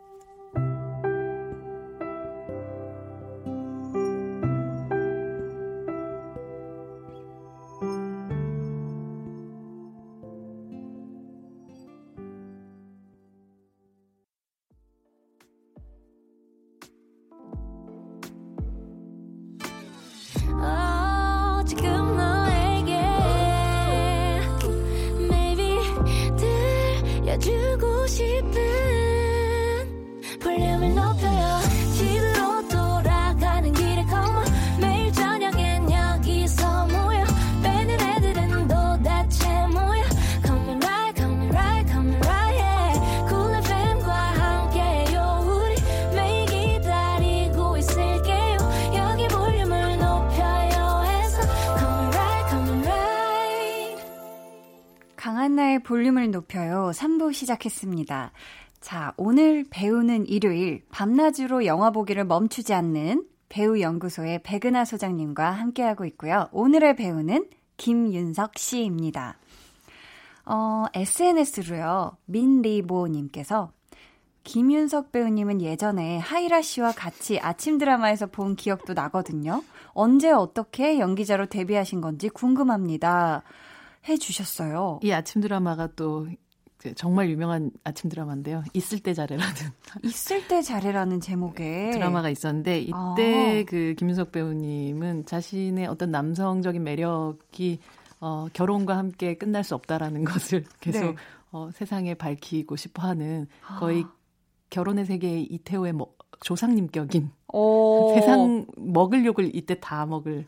[57.34, 58.32] 시작했습니다.
[58.80, 66.50] 자, 오늘 배우는 일요일, 밤낮으로 영화 보기를 멈추지 않는 배우연구소의 백은하 소장님과 함께하고 있고요.
[66.52, 69.38] 오늘의 배우는 김윤석 씨입니다.
[70.46, 73.72] 어, SNS로요, 민리보님께서
[74.43, 79.63] 김윤석 배우님은 예전에 하이라 씨와 같이 아침 드라마에서 본 기억도 나거든요.
[79.93, 83.43] 언제 어떻게 연기자로 데뷔하신 건지 궁금합니다.
[84.10, 85.00] 해 주셨어요.
[85.02, 86.28] 이 아침 드라마가 또
[86.96, 88.63] 정말 유명한 아침 드라마인데요.
[88.74, 89.54] 있을 때 잘해라는
[90.04, 93.63] 있을 때 잘해라는 제목의 드라마가 있었는데 이때 아.
[93.67, 97.79] 그 김윤석 배우님은 자신의 어떤 남성적인 매력이
[98.19, 101.15] 어, 결혼과 함께 끝날 수 없다라는 것을 계속 네.
[101.52, 103.48] 어, 세상에 밝히고 싶어하는
[103.79, 104.13] 거의 아.
[104.69, 107.31] 결혼의 세계의 이태호의 뭐, 조상님격인
[108.15, 110.46] 세상 먹을 욕을 이때 다 먹을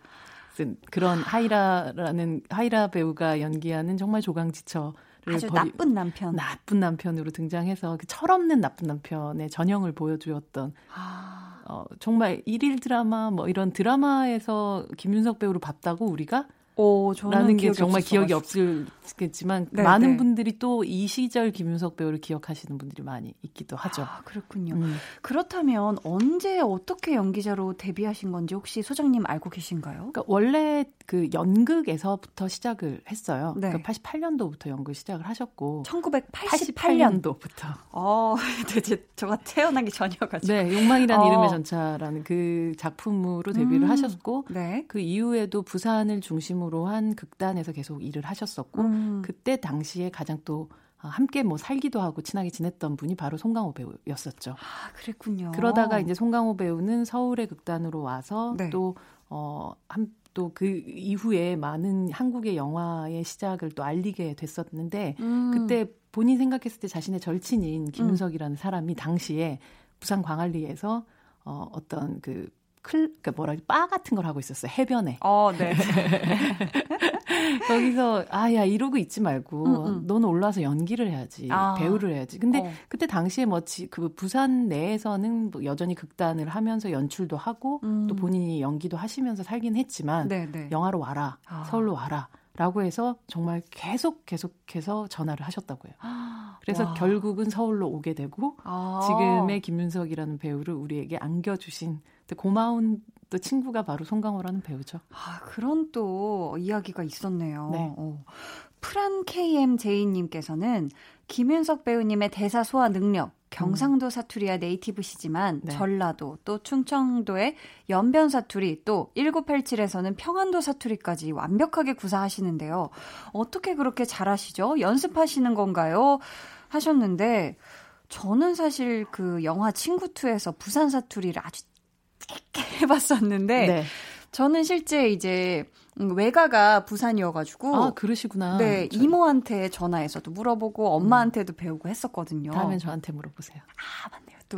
[0.55, 4.93] 쓴 그런 하이라라는 하이라 배우가 연기하는 정말 조강지처를
[5.27, 11.61] 아주 버리, 나쁜 남편 나쁜 남편으로 등장해서 그 철없는 나쁜 남편의 전형을 보여주었던 아.
[11.67, 16.47] 어, 정말 일일 드라마 뭐 이런 드라마에서 김윤석 배우를 봤다고 우리가
[16.77, 20.17] 오, 라는 게 정말 기억이 없을겠지만 네, 많은 네.
[20.17, 24.03] 분들이 또 이 시절 김윤석 배우를 기억하시는 분들이 많이 있기도 하죠.
[24.03, 24.75] 아, 그렇군요.
[24.75, 24.95] 음.
[25.21, 29.97] 그렇다면 언제 어떻게 연기자로 데뷔하신 건지 혹시 소장님 알고 계신가요?
[29.97, 33.53] 그러니까 원래 그 연극에서부터 시작을 했어요.
[33.57, 33.69] 네.
[33.69, 37.73] 그러니까 88년도부터 연극 시작을 하셨고 1988년도부터.
[37.91, 38.35] 어,
[38.69, 40.53] 대체 저가 태어나기 전이어가지고.
[40.53, 41.27] 네, 욕망이란 어.
[41.27, 43.89] 이름의 전차라는 그 작품으로 데뷔를 음.
[43.89, 44.85] 하셨고 네.
[44.87, 49.21] 그 이후에도 부산을 중심으로 중심으로 한 극단에서 계속 일을 하셨었고 음.
[49.23, 54.51] 그때 당시에 가장 또 함께 뭐 살기도 하고 친하게 지냈던 분이 바로 송강호 배우였었죠.
[54.51, 55.51] 아, 그랬군요.
[55.53, 58.69] 그러다가 이제 송강호 배우는 서울의 극단으로 와서 네.
[58.69, 58.95] 또
[59.29, 65.51] 어, 한, 또 그 이후에 많은 한국의 영화의 시작을 또 알리게 됐었는데 음.
[65.51, 68.57] 그때 본인 생각했을 때 자신의 절친인 김윤석이라는 음.
[68.57, 69.59] 사람이 당시에
[69.99, 71.05] 부산 광안리에서
[71.45, 72.49] 어, 어떤 그
[72.85, 74.71] 클, 그 뭐라 바 같은 걸 하고 있었어요.
[74.77, 75.17] 해변에.
[75.21, 75.73] 어, 네.
[77.67, 80.03] 거기서 아 야 이러고 있지 말고 음, 음.
[80.05, 81.73] 너는 올라와서 연기를 해야지 아.
[81.73, 82.37] 배우를 해야지.
[82.37, 82.71] 근데 어.
[82.87, 88.05] 그때 당시에 뭐그 부산 내에서는 뭐 여전히 극단을 하면서 연출도 하고 음.
[88.05, 90.69] 또 본인이 연기도 하시면서 살긴 했지만 네, 네.
[90.71, 91.63] 영화로 와라 아.
[91.63, 92.27] 서울로 와라.
[92.57, 95.91] 라고 해서 정말 계속 계속해서 전화를 하셨다고요.
[96.61, 96.93] 그래서 와.
[96.93, 99.01] 결국은 서울로 오게 되고 아.
[99.05, 101.99] 지금의 김윤석이라는 배우를 우리에게 안겨주신
[102.33, 104.99] 고마운 또 친구가 바로 송강호라는 배우죠.
[105.11, 107.69] 아, 그런 또 이야기가 있었네요.
[107.71, 107.93] 네.
[107.97, 108.23] 어.
[108.81, 110.89] 프란 KMJ님께서는
[111.27, 115.71] 김윤석 배우님의 대사 소화 능력, 경상도 사투리와 네이티브시지만 네.
[115.71, 117.55] 전라도 또 충청도의
[117.89, 122.89] 연변 사투리 또 1987에서는 평안도 사투리까지 완벽하게 구사하시는데요.
[123.33, 124.79] 어떻게 그렇게 잘하시죠?
[124.79, 126.19] 연습하시는 건가요?
[126.67, 127.57] 하셨는데
[128.09, 131.63] 저는 사실 그 영화 친구2에서 부산 사투리를 아주
[132.81, 133.83] 해봤었는데 네.
[134.31, 138.57] 저는 실제 이제 외가가 부산이어가지고 아 그러시구나.
[138.57, 138.99] 네 저...
[138.99, 141.55] 이모한테 전화해서도 물어보고 엄마한테도 음.
[141.55, 142.51] 배우고 했었거든요.
[142.51, 143.59] 다음엔 저한테 물어보세요.
[143.59, 144.35] 아 맞네요.
[144.49, 144.57] 또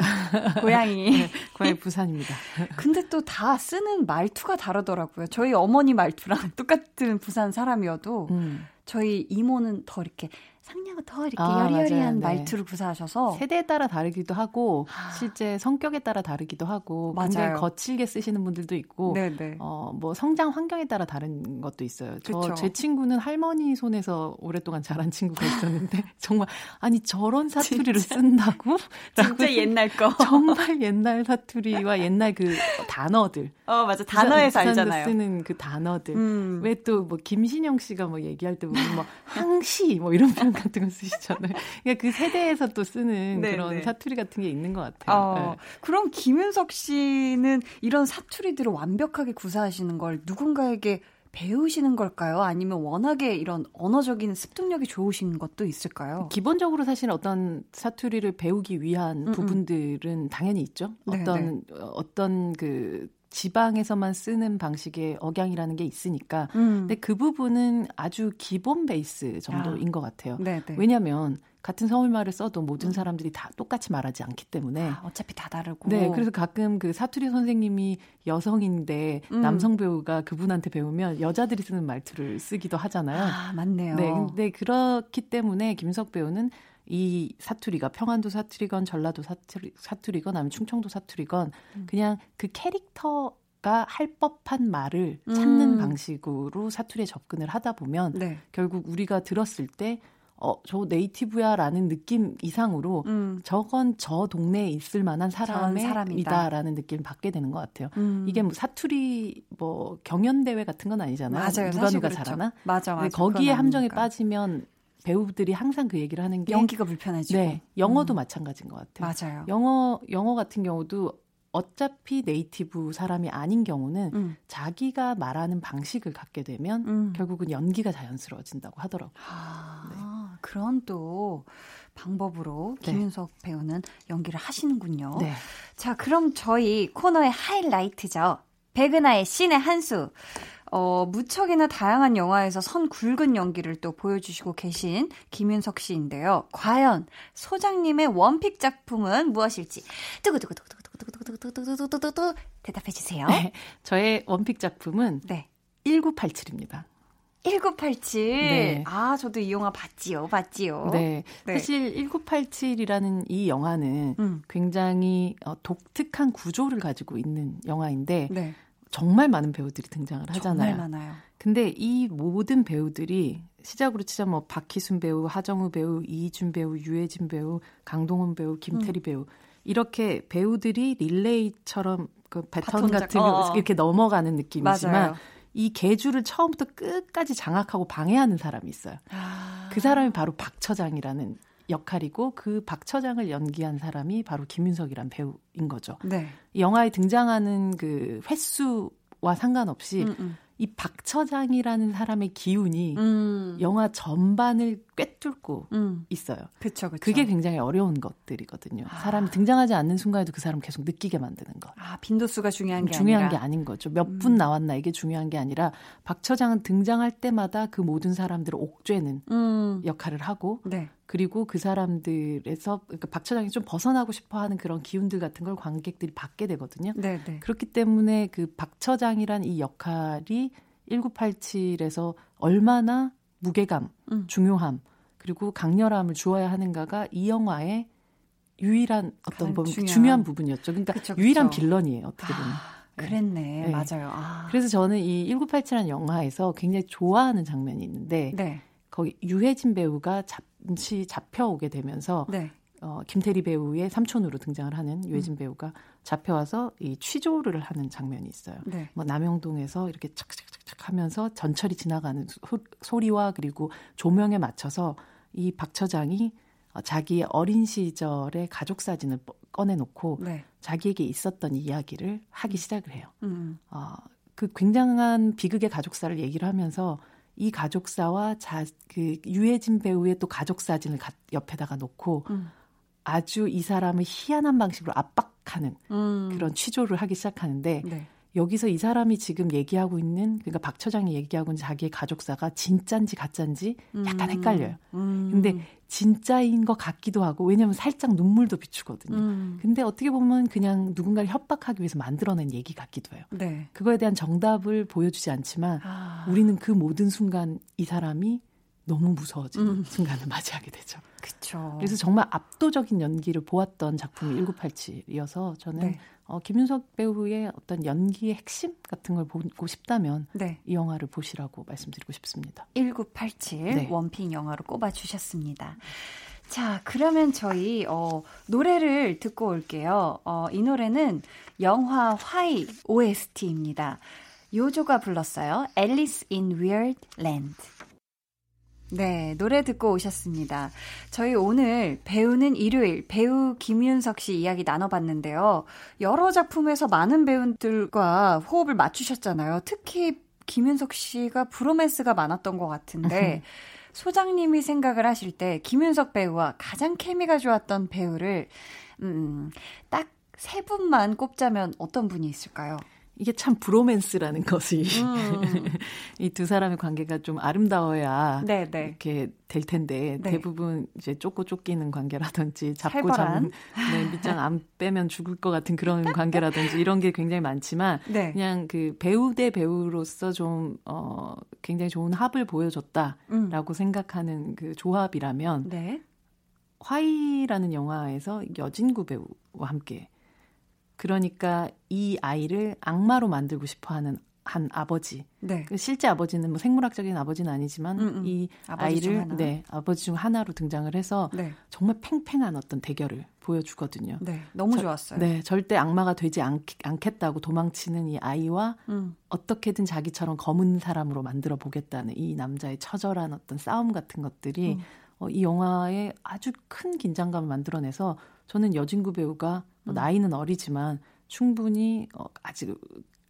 [0.62, 2.34] 고양이 네, 고양이 부산입니다.
[2.76, 5.28] 근데 또 다 쓰는 말투가 다르더라고요.
[5.28, 8.66] 저희 어머니 말투랑 똑같은 부산 사람이어도 음.
[8.86, 10.30] 저희 이모는 더 이렇게
[10.68, 12.26] 상냥은 더 이렇게 아, 여리여리한 네.
[12.26, 15.12] 말투를 구사하셔서 세대에 따라 다르기도 하고 아.
[15.12, 17.30] 실제 성격에 따라 다르기도 하고 맞아요.
[17.30, 19.16] 굉장히 거칠게 쓰시는 분들도 있고
[19.60, 22.20] 어뭐 성장 환경에 따라 다른 것도 있어요.
[22.20, 26.48] 저 제 친구는 할머니 손에서 오랫동안 자란 친구가 있었는데 정말
[26.80, 28.16] 아니 저런 사투리를 진짜?
[28.16, 28.78] 쓴다고?
[29.16, 32.56] 진짜 옛날 거 정말 옛날 사투리와 옛날 그
[32.90, 35.06] 단어들 어 맞아 단어에서 알잖아요.
[35.06, 36.62] 쓰는 그 단어들 음.
[36.64, 40.90] 왜또 뭐 김신영 씨가 뭐 얘기할 때 보면 뭐 항시 뭐 이런 표현 같은 거
[40.90, 41.54] 쓰시잖아요.
[41.84, 43.82] 그러니까 그 세대에서 또 쓰는 네, 그런 네.
[43.82, 45.16] 사투리 같은 게 있는 것 같아요.
[45.16, 45.58] 어, 네.
[45.82, 51.02] 그럼 김윤석 씨는 이런 사투리들을 완벽하게 구사하시는 걸 누군가에게
[51.32, 52.42] 배우시는 걸까요?
[52.42, 56.30] 아니면 워낙에 이런 언어적인 습득력이 좋으신 것도 있을까요?
[56.32, 59.32] 기본적으로 사실 어떤 사투리를 배우기 위한 음음.
[59.34, 60.94] 부분들은 당연히 있죠.
[61.06, 61.76] 네, 어떤 네.
[61.80, 66.48] 어떤 그 지방에서만 쓰는 방식의 억양이라는 게 있으니까.
[66.56, 66.80] 음.
[66.80, 69.92] 근데 그 부분은 아주 기본 베이스 정도인 아.
[69.92, 70.38] 것 같아요.
[70.38, 70.66] 네네.
[70.66, 70.76] 네.
[70.78, 72.94] 왜냐하면 같은 서울말을 써도 모든 음.
[72.94, 75.90] 사람들이 다 똑같이 말하지 않기 때문에 아, 어차피 다 다르고.
[75.90, 79.42] 네, 그래서 가끔 그 사투리 선생님이 여성인데 음.
[79.42, 83.22] 남성 배우가 그분한테 배우면 여자들이 쓰는 말투를 쓰기도 하잖아요.
[83.22, 83.96] 아, 맞네요.
[83.96, 86.52] 네, 근데 그렇기 때문에 김석 배우는
[86.90, 91.88] 이 사투리가 평안도 사투리건 전라도 사투리, 사투리건 아니면 충청도 사투리건 음.
[91.88, 95.78] 그냥 그 캐릭터가 할 법한 말을 찾는 음.
[95.78, 98.38] 방식으로 사투리에 접근을 하다 보면 네.
[98.52, 100.00] 결국 우리가 들었을 때
[100.40, 103.42] 어, 저 네이티브야 라는 느낌 이상으로 음.
[103.44, 107.90] 저건 저 동네에 있을 만한 사람이다 라는 느낌을 받게 되는 것 같아요.
[107.98, 108.26] 음.
[108.28, 111.42] 이게 뭐 사투리 뭐 경연 대회 같은 건 아니잖아요.
[111.42, 111.72] 맞아요.
[111.72, 112.24] 누가 누가 그렇죠.
[112.24, 112.54] 잘하나?
[112.64, 113.18] 맞아, 맞아.
[113.18, 114.68] 거기에 함정에 빠지면
[115.04, 118.16] 배우들이 항상 그 얘기를 하는 게 연기가 불편해지고 네, 영어도 음.
[118.16, 119.14] 마찬가지인 것 같아요.
[119.14, 119.46] 맞아요.
[119.48, 121.14] 영어 영어 같은 경우도
[121.52, 124.36] 어차피 네이티브 사람이 아닌 경우는 음.
[124.48, 127.14] 자기가 말하는 방식을 갖게 되면 음.
[127.16, 129.16] 결국은 연기가 자연스러워진다고 하더라고요.
[129.28, 130.38] 아, 네.
[130.42, 131.46] 그런 또
[131.96, 132.92] 방법으로 네.
[132.92, 133.50] 김윤석 네.
[133.50, 135.18] 배우는 연기를 하시는군요.
[135.20, 135.34] 네.
[135.76, 138.38] 자, 그럼 저희 코너의 하이라이트죠.
[138.74, 140.12] 백은하의 신의 한 수.
[140.72, 146.48] 어, 무척이나 다양한 영화에서 선 굵은 연기를 또 보여주시고 계신 김윤석 씨인데요.
[146.52, 149.84] 과연 소장님의 원픽 작품은 무엇일지
[150.24, 153.28] 두구두구두구두구두구두구두구두구두구 대답해 주세요.
[153.28, 153.52] 네,
[153.84, 155.48] 저의 원픽 작품은 네.
[155.86, 156.84] 1987입니다.
[157.44, 158.32] 1987.
[158.32, 158.84] 네.
[158.86, 160.28] 아, 저도 이 영화 봤지요.
[160.28, 160.90] 봤지요.
[160.92, 161.24] 네.
[161.46, 161.54] 네.
[161.54, 164.42] 사실 1987이라는 이 영화는 음.
[164.50, 168.54] 굉장히 어, 독특한 구조를 가지고 있는 영화인데 네.
[168.92, 170.76] 정말 많은 배우들이 등장을 하잖아요.
[170.76, 171.14] 정말 많아요.
[171.38, 177.60] 근데 이 모든 배우들이 시작으로 치자 뭐 박희순 배우, 하정우 배우, 이준 배우, 유해진 배우,
[177.84, 179.04] 강동원 배우, 김태리 음.
[179.04, 179.26] 배우
[179.64, 183.54] 이렇게 배우들이 릴레이처럼 그 배턴 같은 어.
[183.56, 185.16] 이렇게 넘어가는 느낌이지만 맞아요.
[185.54, 188.98] 이 계주를 처음부터 끝까지 장악하고 방해하는 사람이 있어요.
[189.10, 189.70] 아.
[189.72, 191.38] 그 사람이 바로 박 처장이라는
[191.70, 195.98] 역할이고 그 박 처장을 연기한 사람이 바로 김윤석이란 배우인 거죠.
[196.04, 196.28] 네.
[196.56, 200.38] 영화에 등장하는 그 횟수와 상관없이 음, 음.
[200.60, 203.58] 이 박 처장이라는 사람의 기운이 음.
[203.62, 206.06] 영화 전반을 꿰뚫고 음.
[206.10, 206.38] 있어요.
[206.60, 207.00] 그쵸, 그쵸.
[207.02, 208.84] 그게 굉장히 어려운 것들이거든요.
[208.90, 208.98] 아.
[209.00, 211.72] 사람이 등장하지 않는 순간에도 그 사람 계속 느끼게 만드는 것.
[211.78, 213.40] 아, 빈도수가 중요한 게 중요한 아니라.
[213.40, 213.90] 게 아닌 거죠.
[213.90, 214.36] 몇분 음.
[214.36, 215.72] 나왔나 이게 중요한 게 아니라
[216.04, 219.82] 박 처장은 등장할 때마다 그 모든 사람들을 옥죄는 음.
[219.86, 220.90] 역할을 하고 네.
[221.06, 226.12] 그리고 그 사람들에서 그러니까 박 처장이 좀 벗어나고 싶어 하는 그런 기운들 같은 걸 관객들이
[226.14, 226.92] 받게 되거든요.
[226.98, 227.40] 네, 네.
[227.40, 230.50] 그렇기 때문에 그 박 처장이란 이 역할이
[230.90, 234.26] 1987에서 얼마나 무게감, 음.
[234.28, 234.82] 중요함,
[235.18, 237.88] 그리고 강렬함을 주어야 하는가가 이 영화의
[238.62, 240.72] 유일한 어떤 뭐 중요한, 중요한 부분이었죠.
[240.72, 241.22] 그러니까 그쵸, 그쵸.
[241.22, 242.50] 유일한 빌런이에요, 어떻게 보면.
[242.52, 243.42] 아, 그랬네.
[243.68, 243.72] 네.
[243.72, 244.10] 맞아요.
[244.12, 244.48] 아.
[244.50, 248.62] 그래서 저는 이 1987이라는 영화에서 굉장히 좋아하는 장면이 있는데 네.
[248.90, 252.52] 거기 유해진 배우가 잠시 잡혀오게 되면서 네.
[252.82, 255.38] 어, 김태리 배우의 삼촌으로 등장을 하는 유해진 음.
[255.38, 255.74] 배우가
[256.04, 258.58] 잡혀와서 이 취조를 하는 장면이 있어요.
[258.66, 258.90] 네.
[258.94, 262.28] 뭐 남영동에서 이렇게 착착착착 하면서 전철이 지나가는
[262.82, 264.96] 소, 리와 그리고 조명에 맞춰서
[265.34, 266.32] 이 박 처장이
[266.74, 269.20] 어, 자기의 어린 시절의 가족 사진을
[269.52, 270.46] 꺼내놓고 네.
[270.62, 272.58] 자기에게 있었던 이야기를 하기 음.
[272.58, 273.08] 시작을 해요.
[273.24, 273.58] 음.
[273.72, 273.94] 어,
[274.36, 277.00] 그 굉장한 비극의 가족사를 얘기를 하면서
[277.36, 282.50] 이 가족사와 자, 그 유해진 배우의 또 가족 사진을 가, 옆에다가 놓고 음.
[283.08, 286.30] 아주 이 사람을 희한한 방식으로 압박하는 음.
[286.34, 288.08] 그런 취조를 하기 시작하는데 네.
[288.36, 293.78] 여기서 이 사람이 지금 얘기하고 있는 그러니까 박 처장이 얘기하고 있는 자기의 가족사가 진짠지 가짠지
[294.06, 294.36] 약간 음.
[294.36, 294.76] 헷갈려요.
[294.94, 295.30] 음.
[295.32, 295.56] 근데
[295.88, 299.18] 진짜인 것 같기도 하고 왜냐하면 살짝 눈물도 비추거든요.
[299.18, 299.58] 음.
[299.62, 303.24] 근데 어떻게 보면 그냥 누군가를 협박하기 위해서 만들어낸 얘기 같기도 해요.
[303.30, 303.70] 네.
[303.72, 306.26] 그거에 대한 정답을 보여주지 않지만 아.
[306.30, 308.42] 우리는 그 모든 순간 이 사람이
[308.88, 309.84] 너무 무서워지는 음.
[309.84, 311.00] 순간을 맞이하게 되죠.
[311.22, 311.76] 그렇죠.
[311.78, 316.00] 그래서 정말 압도적인 연기를 보았던 작품이 1987이어서 저는 네.
[316.26, 320.60] 어, 김윤석 배우의 어떤 연기의 핵심 같은 걸 보고 싶다면 네.
[320.66, 322.66] 이 영화를 보시라고 말씀드리고 싶습니다.
[322.76, 323.88] 1987 네.
[323.90, 325.78] 원픽 영화로 꼽아 주셨습니다.
[326.50, 330.20] 자, 그러면 저희 어, 노래를 듣고 올게요.
[330.24, 331.22] 어, 이 노래는
[331.60, 334.00] 영화 화이 OST입니다.
[334.54, 335.68] 요조가 불렀어요.
[335.78, 337.56] Alice in Weird Land.
[338.90, 340.72] 네, 노래 듣고 오셨습니다.
[341.12, 345.66] 저희 오늘 배우는 일요일 배우 김윤석 씨 이야기 나눠봤는데요.
[346.02, 349.62] 여러 작품에서 많은 배우들과 호흡을 맞추셨잖아요.
[349.66, 353.42] 특히 김윤석 씨가 브로맨스가 많았던 것 같은데
[353.92, 358.48] 소장님이 생각을 하실 때 김윤석 배우와 가장 케미가 좋았던 배우를
[359.02, 359.52] 음,
[359.90, 360.08] 딱
[360.38, 362.78] 세 분만 꼽자면 어떤 분이 있을까요?
[363.20, 365.66] 이게 참 브로맨스라는 것이 음.
[366.20, 368.70] 이두 사람의 관계가 좀 아름다워야 네네.
[368.70, 368.86] 네.
[368.86, 370.32] 이렇게 될 텐데 네.
[370.32, 373.52] 대부분 이제 쫓고 쫓기는 관계라든지 잡고 잡는
[373.92, 378.34] 네, 밑장 안 빼면 죽을 것 같은 그런 관계라든지 이런 게 굉장히 많지만 네.
[378.34, 383.74] 그냥 그 배우 대 배우로서 좀 어, 굉장히 좋은 합을 보여줬다라고 음.
[383.74, 386.02] 생각하는 그 조합이라면 네.
[386.80, 390.10] 화이라는 영화에서 여진구 배우와 함께
[390.98, 394.18] 그러니까 이 아이를 악마로 만들고 싶어 하는
[394.48, 395.26] 한 아버지.
[395.40, 395.64] 네.
[395.66, 398.24] 그 실제 아버지는 뭐 생물학적인 아버지는 아니지만 음, 음.
[398.26, 401.54] 이 아이를 네, 아버지 중 하나로 등장을 해서 네.
[401.70, 404.18] 정말 팽팽한 어떤 대결을 보여주거든요.
[404.22, 404.42] 네.
[404.54, 405.20] 너무 저, 좋았어요.
[405.20, 405.42] 네.
[405.42, 409.16] 절대 악마가 되지 않, 않겠다고 도망치는 이 아이와 음.
[409.30, 414.82] 어떻게든 자기처럼 검은 사람으로 만들어 보겠다는 이 남자의 처절한 어떤 싸움 같은 것들이 음.
[415.20, 418.18] 어, 이 영화에 아주 큰 긴장감을 만들어내서
[418.48, 419.96] 저는 여진구 배우가 뭐 음.
[419.96, 422.78] 나이는 어리지만 충분히 어, 아직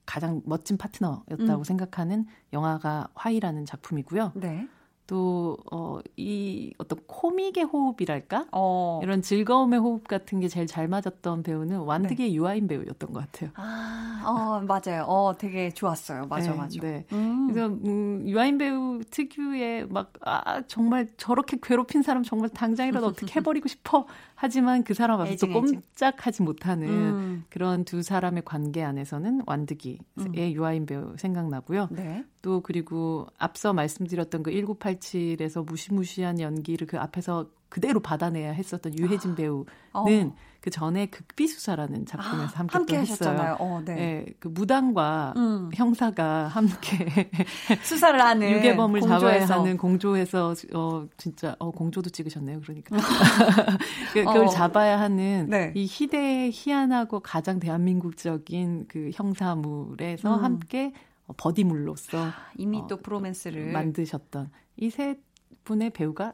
[0.06, 1.64] 가장 멋진 파트너였다고 음.
[1.64, 4.32] 생각하는 영화가 화이라는 작품이고요.
[4.36, 4.68] 네.
[5.08, 8.48] 또, 어, 이 어떤 코믹의 호흡이랄까?
[8.52, 9.00] 어.
[9.02, 12.34] 이런 즐거움의 호흡 같은 게 제일 잘 맞았던 배우는 완득의 네.
[12.34, 13.52] 유아인 배우였던 것 같아요.
[13.56, 15.06] 아, 어, 맞아요.
[15.08, 16.28] 어, 되게 좋았어요.
[16.28, 16.80] 맞아, 네, 맞아.
[16.82, 17.06] 네.
[17.14, 17.48] 음.
[17.48, 23.70] 그래서, 음, 유아인 배우 특유의 막, 아, 정말 저렇게 괴롭힌 사람 정말 당장이라도 어떻게 해버리고
[23.70, 24.06] 싶어.
[24.36, 27.46] 하지만 그 사람 앞에서 또 꼼짝하지 못하는 음.
[27.50, 30.36] 그런 두 사람의 관계 안에서는 완득이의 음.
[30.36, 31.88] 유아인 배우 생각나고요.
[31.92, 32.26] 네.
[32.42, 39.36] 또 그리고 앞서 말씀드렸던 그 1987에서 무시무시한 연기를 그 앞에서 그대로 받아내야 했었던 유해진 아.
[39.36, 40.06] 배우는 어.
[40.60, 43.56] 그 전에 극비수사라는 작품에서 아, 함께, 함께 했어요.
[43.60, 43.96] 어, 네.
[43.96, 44.26] 네.
[44.40, 45.70] 그 무당과 음.
[45.74, 47.30] 형사가 함께
[47.84, 49.46] 수사를 하는 유괴범을 공조해서.
[49.46, 52.62] 잡아야 하는 공조에서 어 진짜 어 공조도 찍으셨네요.
[52.62, 52.98] 그러니까
[54.14, 54.48] 그, 그걸 어.
[54.50, 55.72] 잡아야 하는 네.
[55.76, 60.44] 이 희대의 희한하고 가장 대한민국적인 그 형사물에서 음.
[60.44, 60.92] 함께
[61.36, 65.20] 버디물로서 아, 이미 어, 또 브로맨스를 만드셨던 이 세
[65.64, 66.34] 분의 배우가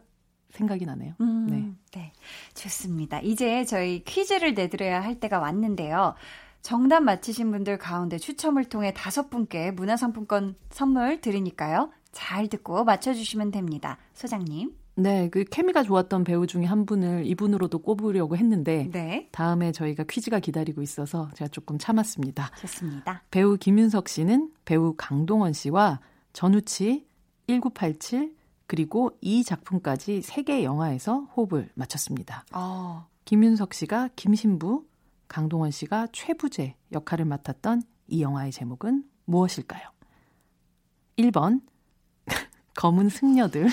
[0.51, 1.15] 생각이 나네요.
[1.21, 1.71] 음, 네.
[1.99, 2.13] 네.
[2.53, 3.19] 좋습니다.
[3.21, 6.13] 이제 저희 퀴즈를 내드려야 할 때가 왔는데요.
[6.61, 11.91] 정답 맞히신 분들 가운데 추첨을 통해 다섯 분께 문화상품권 선물 드리니까요.
[12.11, 13.97] 잘 듣고 맞춰주시면 됩니다.
[14.13, 14.75] 소장님.
[14.95, 19.27] 네, 그 케미가 좋았던 배우 중에 한 분을 이분으로도 꼽으려고 했는데 네.
[19.31, 22.51] 다음에 저희가 퀴즈가 기다리고 있어서 제가 조금 참았습니다.
[22.59, 23.23] 좋습니다.
[23.31, 25.99] 배우 김윤석 씨는 배우 강동원 씨와
[26.33, 27.07] 전우치
[27.47, 28.35] 1987
[28.67, 32.45] 그리고 이 작품까지 세개 영화에서 호흡을 맞췄습니다.
[32.53, 33.07] 어.
[33.25, 34.85] 김윤석 씨가 김신부,
[35.27, 39.89] 강동원 씨가 최부재 역할을 맡았던 이 영화의 제목은 무엇일까요?
[41.17, 41.61] 1번
[42.75, 43.69] 검은 승려들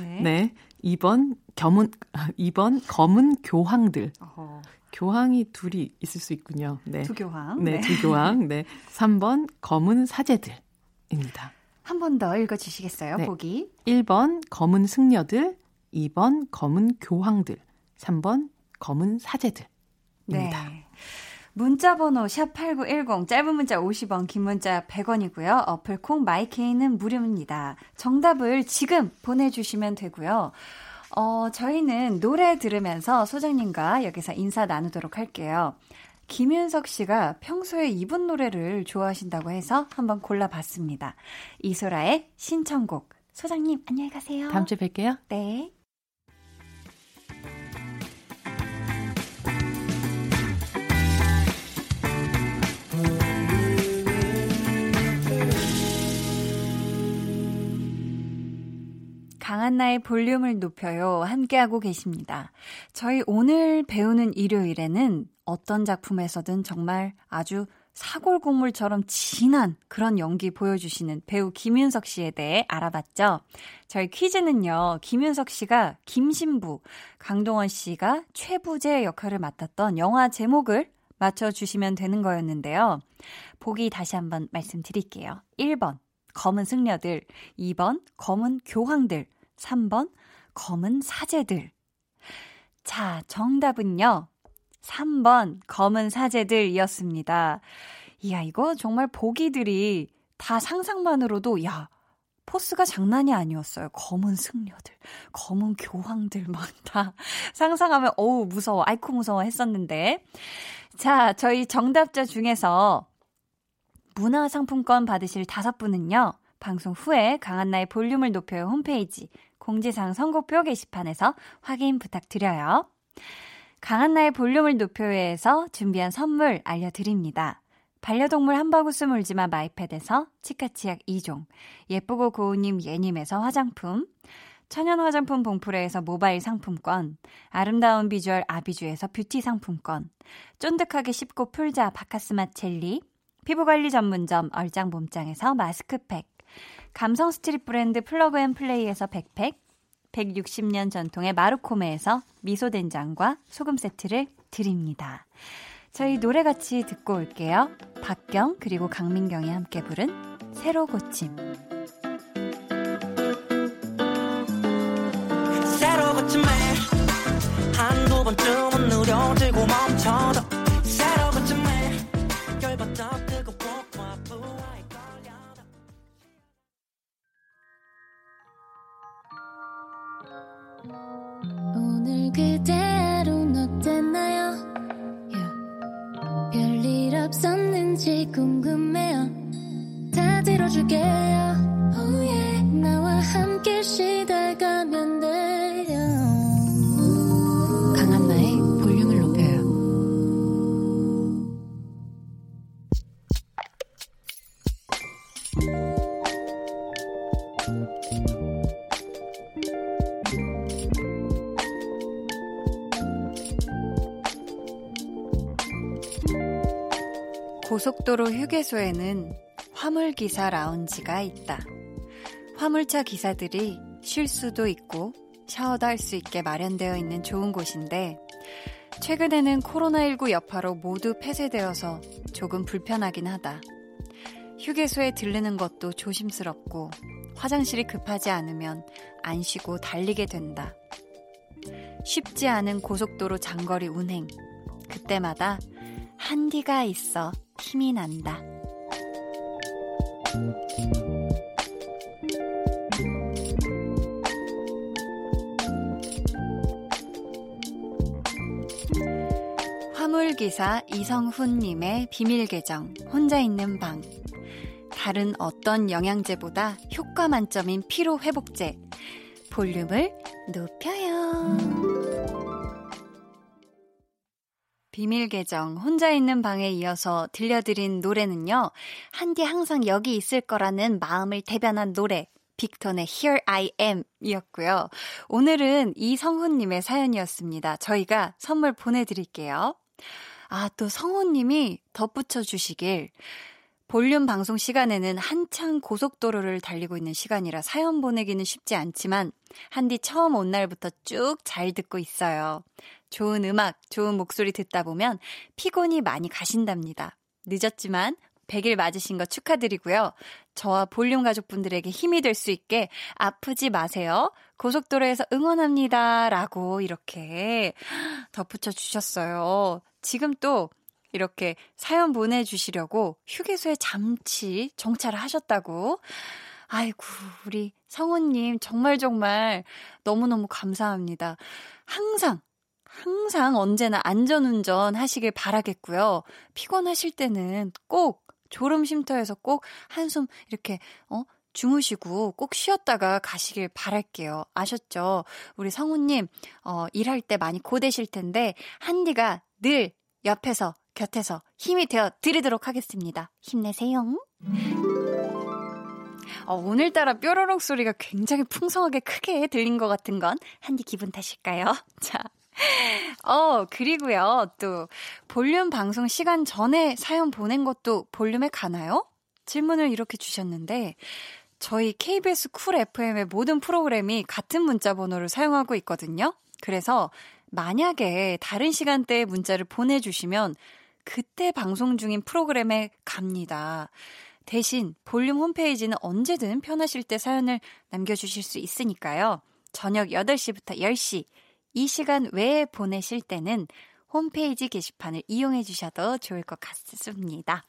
[0.00, 0.20] 네.
[0.22, 0.54] 네.
[0.84, 1.90] 2번 겸은
[2.38, 4.12] 2번 검은 교황들.
[4.20, 4.62] 어허.
[4.92, 6.78] 교황이 둘이 있을 수 있군요.
[6.84, 7.02] 네.
[7.02, 7.62] 두 교황.
[7.64, 7.80] 네, 네.
[7.80, 8.46] 두 교황.
[8.48, 8.64] 네.
[8.90, 11.52] 3번 검은 사제들입니다.
[11.82, 13.16] 한 번 더 읽어 주시겠어요?
[13.16, 13.26] 네.
[13.26, 13.70] 보기.
[13.86, 15.56] 1번 검은 승려들,
[15.94, 17.56] 2번 검은 교황들,
[17.98, 19.68] 3번 검은 사제들입니다.
[20.26, 20.71] 네.
[21.54, 25.64] 문자 번호 샵8910 짧은 문자 50원 긴 문자 100원이고요.
[25.66, 27.76] 어플 콩 마이케이는 무료입니다.
[27.96, 30.52] 정답을 지금 보내주시면 되고요.
[31.14, 35.74] 어, 저희는 노래 들으면서 소장님과 여기서 인사 나누도록 할게요.
[36.28, 41.14] 김윤석 씨가 평소에 이분 노래를 좋아하신다고 해서 한번 골라봤습니다.
[41.62, 43.10] 이소라의 신청곡.
[43.32, 44.48] 소장님, 안녕히 가세요.
[44.50, 45.18] 다음 주에 뵐게요.
[45.28, 45.70] 네.
[59.52, 61.20] 강한나의 볼륨을 높여요.
[61.24, 62.52] 함께하고 계십니다.
[62.94, 72.06] 저희 오늘 배우는 일요일에는 어떤 작품에서든 정말 아주 사골국물처럼 진한 그런 연기 보여주시는 배우 김윤석
[72.06, 73.40] 씨에 대해 알아봤죠.
[73.88, 76.80] 저희 퀴즈는요, 김윤석 씨가 김신부,
[77.18, 83.00] 강동원 씨가 최부재 역할을 맡았던 영화 제목을 맞춰주시면 되는 거였는데요.
[83.60, 85.42] 보기 다시 한번 말씀드릴게요.
[85.58, 85.98] 1번,
[86.32, 87.20] 검은 승려들,
[87.58, 89.26] 2번, 검은 교황들,
[89.62, 90.10] 3번
[90.54, 91.70] 검은 사제들.
[92.84, 94.28] 자, 정답은요.
[94.82, 97.60] 3번 검은 사제들이었습니다.
[98.20, 101.88] 이야, 이거 정말 보기들이 다 상상만으로도 야,
[102.46, 103.88] 포스가 장난이 아니었어요.
[103.90, 104.94] 검은 승려들,
[105.32, 107.14] 검은 교황들 막 다
[107.54, 110.24] 상상하면 어우 무서워, 아이코 무서워 했었는데.
[110.98, 113.06] 자, 저희 정답자 중에서
[114.14, 116.34] 문화상품권 받으실 다섯 분은요.
[116.60, 119.28] 방송 후에 강한나의 볼륨을 높여요 홈페이지
[119.62, 122.84] 공지사항 선곡표 게시판에서 확인 부탁드려요.
[123.80, 127.62] 강한나의 볼륨을 높여요에서 준비한 선물 알려드립니다.
[128.00, 131.46] 반려동물 한바구스 물지마 마이패드에서 치카치약 2종,
[131.90, 134.08] 예쁘고 고운님 예님에서 화장품,
[134.68, 137.16] 천연 화장품 봉프레에서 모바일 상품권,
[137.50, 140.10] 아름다운 비주얼 아비주에서 뷰티 상품권,
[140.58, 143.00] 쫀득하게 씹고 풀자 바카스마 젤리,
[143.44, 146.26] 피부관리 전문점 얼짱 몸짱에서 마스크팩,
[146.94, 149.58] 감성 street 브랜드 플러그 앤 플레이에서 백팩,
[150.12, 155.26] 160년 전통의 마루코메에서 미소 된장과 소금 세트를 드립니다.
[155.92, 157.70] 저희 노래 같이 듣고 올게요.
[158.02, 160.08] 박경 그리고 강민경이 함께 부른
[160.54, 161.34] 새로 고침.
[165.78, 166.44] 새로 고침에
[167.76, 170.41] 한두 번쯤은 느려지고 멈춰도
[190.92, 191.92] 다 들어줄게요.
[191.96, 192.62] Oh yeah.
[192.80, 195.98] 나와 함께 쉬다가면 돼요.
[197.96, 199.62] 강한나의 볼륨을 높여요.
[217.68, 219.51] 고속도로 휴게소에는
[219.82, 221.58] 화물기사 라운지가 있다.
[222.56, 225.12] 화물차 기사들이 쉴 수도 있고
[225.48, 228.16] 샤워도 할 수 있게 마련되어 있는 좋은 곳인데
[229.00, 232.00] 최근에는 코로나19 여파로 모두 폐쇄되어서
[232.32, 233.60] 조금 불편하긴 하다.
[234.60, 236.92] 휴게소에 들르는 것도 조심스럽고
[237.34, 238.86] 화장실이 급하지 않으면
[239.24, 240.76] 안 쉬고 달리게 된다.
[242.04, 244.28] 쉽지 않은 고속도로 장거리 운행.
[244.88, 245.58] 그때마다
[246.18, 248.51] 한디가 있어 힘이 난다.
[259.94, 264.00] 화물기사 이성훈님의 비밀계정, 혼자 있는 방.
[264.90, 268.78] 다른 어떤 영양제보다 효과 만점인 피로회복제.
[269.50, 270.12] 볼륨을
[270.54, 271.11] 높여요.
[274.92, 278.70] 비밀 계정 혼자 있는 방에 이어서 들려드린 노래는요.
[279.10, 282.28] 한디 항상 여기 있을 거라는 마음을 대변한 노래
[282.58, 284.88] 빅톤의 Here I Am 이었고요.
[285.28, 287.78] 오늘은 이성훈님의 사연이었습니다.
[287.78, 289.74] 저희가 선물 보내드릴게요.
[290.48, 293.10] 아, 또 성훈님이 덧붙여 주시길.
[293.88, 299.32] 볼륨 방송 시간에는 한창 고속도로를 달리고 있는 시간이라 사연 보내기는 쉽지 않지만
[299.70, 302.62] 한디 처음 온 날부터 쭉 잘 듣고 있어요.
[303.12, 305.18] 좋은 음악, 좋은 목소리 듣다 보면
[305.56, 307.16] 피곤이 많이 가신답니다.
[307.46, 308.16] 늦었지만
[308.48, 310.12] 100일 맞으신 거 축하드리고요.
[310.54, 314.32] 저와 볼륨 가족분들에게 힘이 될 수 있게 아프지 마세요.
[314.56, 316.30] 고속도로에서 응원합니다.
[316.30, 317.74] 라고 이렇게
[318.32, 319.82] 덧붙여 주셨어요.
[320.00, 320.70] 지금 또
[321.12, 326.00] 이렇게 사연 보내주시려고 휴게소에 잠시 정차를 하셨다고.
[326.68, 327.04] 아이고,
[327.46, 329.64] 우리 성우님 정말 정말
[330.04, 331.36] 너무너무 감사합니다.
[331.84, 332.40] 항상
[332.92, 336.22] 항상 언제나 안전운전 하시길 바라겠고요.
[336.52, 340.78] 피곤하실 때는 꼭 졸음 쉼터에서 꼭 한숨 이렇게
[341.08, 341.24] 어
[341.54, 344.44] 주무시고 꼭 쉬었다가 가시길 바랄게요.
[344.52, 345.24] 아셨죠?
[345.56, 346.28] 우리 성우님
[346.64, 349.92] 어 일할 때 많이 고되실 텐데 한디가 늘
[350.26, 353.30] 옆에서 곁에서 힘이 되어 드리도록 하겠습니다.
[353.40, 354.18] 힘내세요.
[356.44, 361.64] 어, 오늘따라 뾰로롱 소리가 굉장히 풍성하게 크게 들린 것 같은 건 한디 기분 탓일까요?
[362.00, 362.18] 자,
[363.24, 364.88] 어, 그리고요, 또,
[365.28, 369.06] 볼륨 방송 시간 전에 사연 보낸 것도 볼륨에 가나요?
[369.46, 370.96] 질문을 이렇게 주셨는데,
[371.58, 376.34] 저희 KBS 쿨 FM의 모든 프로그램이 같은 문자 번호를 사용하고 있거든요.
[376.60, 377.10] 그래서
[377.50, 380.56] 만약에 다른 시간대에 문자를 보내주시면
[381.04, 383.90] 그때 방송 중인 프로그램에 갑니다.
[384.44, 387.60] 대신 볼륨 홈페이지는 언제든 편하실 때 사연을
[387.90, 389.40] 남겨주실 수 있으니까요.
[389.72, 391.24] 저녁 8시부터 10시
[391.74, 393.66] 이 시간 외에 보내실 때는
[394.12, 397.64] 홈페이지 게시판을 이용해 주셔도 좋을 것 같습니다.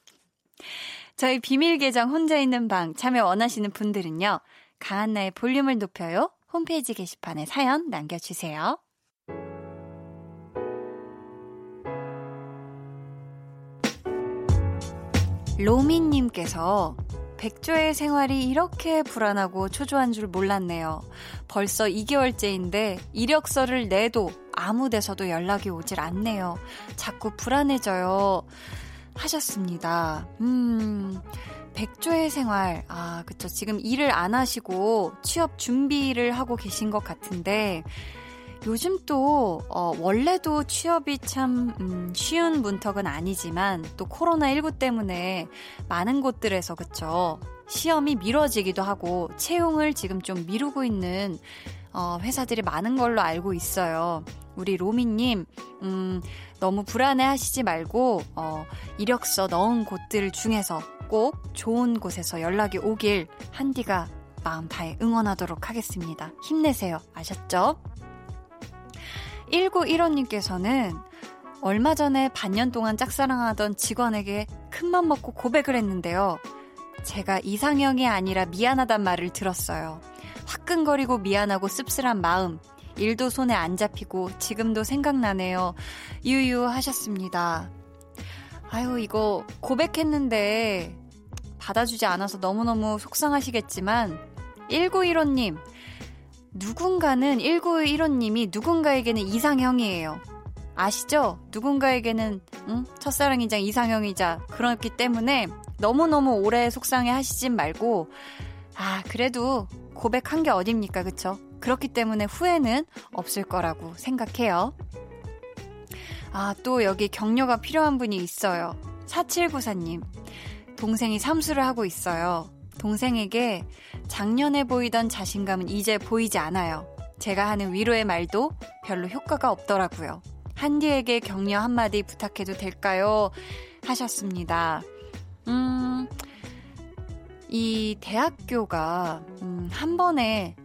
[1.16, 4.40] 저희 비밀 계정 혼자 있는 방 참여 원하시는 분들은요.
[4.80, 6.32] 강한나의 볼륨을 높여요.
[6.52, 8.78] 홈페이지 게시판에 사연 남겨주세요.
[15.58, 16.98] 로미님께서
[17.44, 21.02] 백조의 생활이 이렇게 불안하고 초조한 줄 몰랐네요.
[21.50, 26.58] 벌써 2개월째인데 이력서를 내도 아무 데서도 연락이 오질 않네요.
[26.96, 28.44] 자꾸 불안해져요.
[29.16, 30.26] 하셨습니다.
[30.40, 31.20] 음,
[31.74, 32.86] 백조의 생활.
[32.88, 33.50] 아, 그쵸.
[33.50, 37.84] 지금 일을 안 하시고 취업 준비를 하고 계신 것 같은데,
[38.66, 45.48] 요즘 또, 어, 원래도 취업이 참, 음, 쉬운 문턱은 아니지만, 또 코로나19 때문에
[45.90, 47.40] 많은 곳들에서, 그쵸.
[47.68, 51.38] 시험이 미뤄지기도 하고, 채용을 지금 좀 미루고 있는,
[51.92, 54.24] 어, 회사들이 많은 걸로 알고 있어요.
[54.56, 55.46] 우리 로미님,
[55.82, 56.22] 음,
[56.62, 58.66] 너무 불안해 하시지 말고, 어,
[58.98, 64.08] 이력서 넣은 곳들 중에서 꼭 좋은 곳에서 연락이 오길 한디가
[64.44, 66.32] 마음 다해 응원하도록 하겠습니다.
[66.44, 67.00] 힘내세요.
[67.14, 67.78] 아셨죠?
[69.54, 71.00] 1915님께서는
[71.62, 76.40] 얼마 전에 반년 동안 짝사랑하던 직원에게 큰맘 먹고 고백을 했는데요.
[77.04, 80.02] 제가 이상형이 아니라 미안하단 말을 들었어요.
[80.46, 82.60] 화끈거리고 미안하고 씁쓸한 마음.
[82.98, 85.74] 일도 손에 안 잡히고 지금도 생각나네요.
[86.26, 87.70] 유유 하셨습니다.
[88.70, 90.98] 아유, 이거 고백했는데
[91.60, 94.20] 받아주지 않아서 너무너무 속상하시겠지만,
[94.70, 95.58] 1915님,
[96.54, 100.20] 누군가는 1915님이 누군가에게는 이상형이에요.
[100.76, 101.40] 아시죠?
[101.52, 102.86] 누군가에게는 응?
[103.00, 105.48] 첫사랑이자 이상형이자 그렇기 때문에
[105.80, 108.10] 너무너무 오래 속상해 하시진 말고
[108.76, 111.38] 아 그래도 고백한 게 어딥니까 그쵸?
[111.60, 114.74] 그렇기 때문에 후회는 없을 거라고 생각해요.
[116.32, 118.76] 아 또 여기 격려가 필요한 분이 있어요.
[119.06, 120.02] 4794님
[120.78, 122.50] 동생이 삼수를 하고 있어요.
[122.84, 123.64] 동생에게
[124.10, 126.86] 작년에 보이던 자신감은 이제 보이지 않아요.
[127.18, 128.52] 제가 하는 위로의 말도
[128.84, 130.22] 별로 효과가 없더라고요.
[130.56, 133.32] 한디에게 격려 한마디 부탁해도 될까요?
[133.86, 134.82] 하셨습니다.
[135.48, 136.10] 음,
[137.48, 140.58] 이 대학교가, 음, 한 번에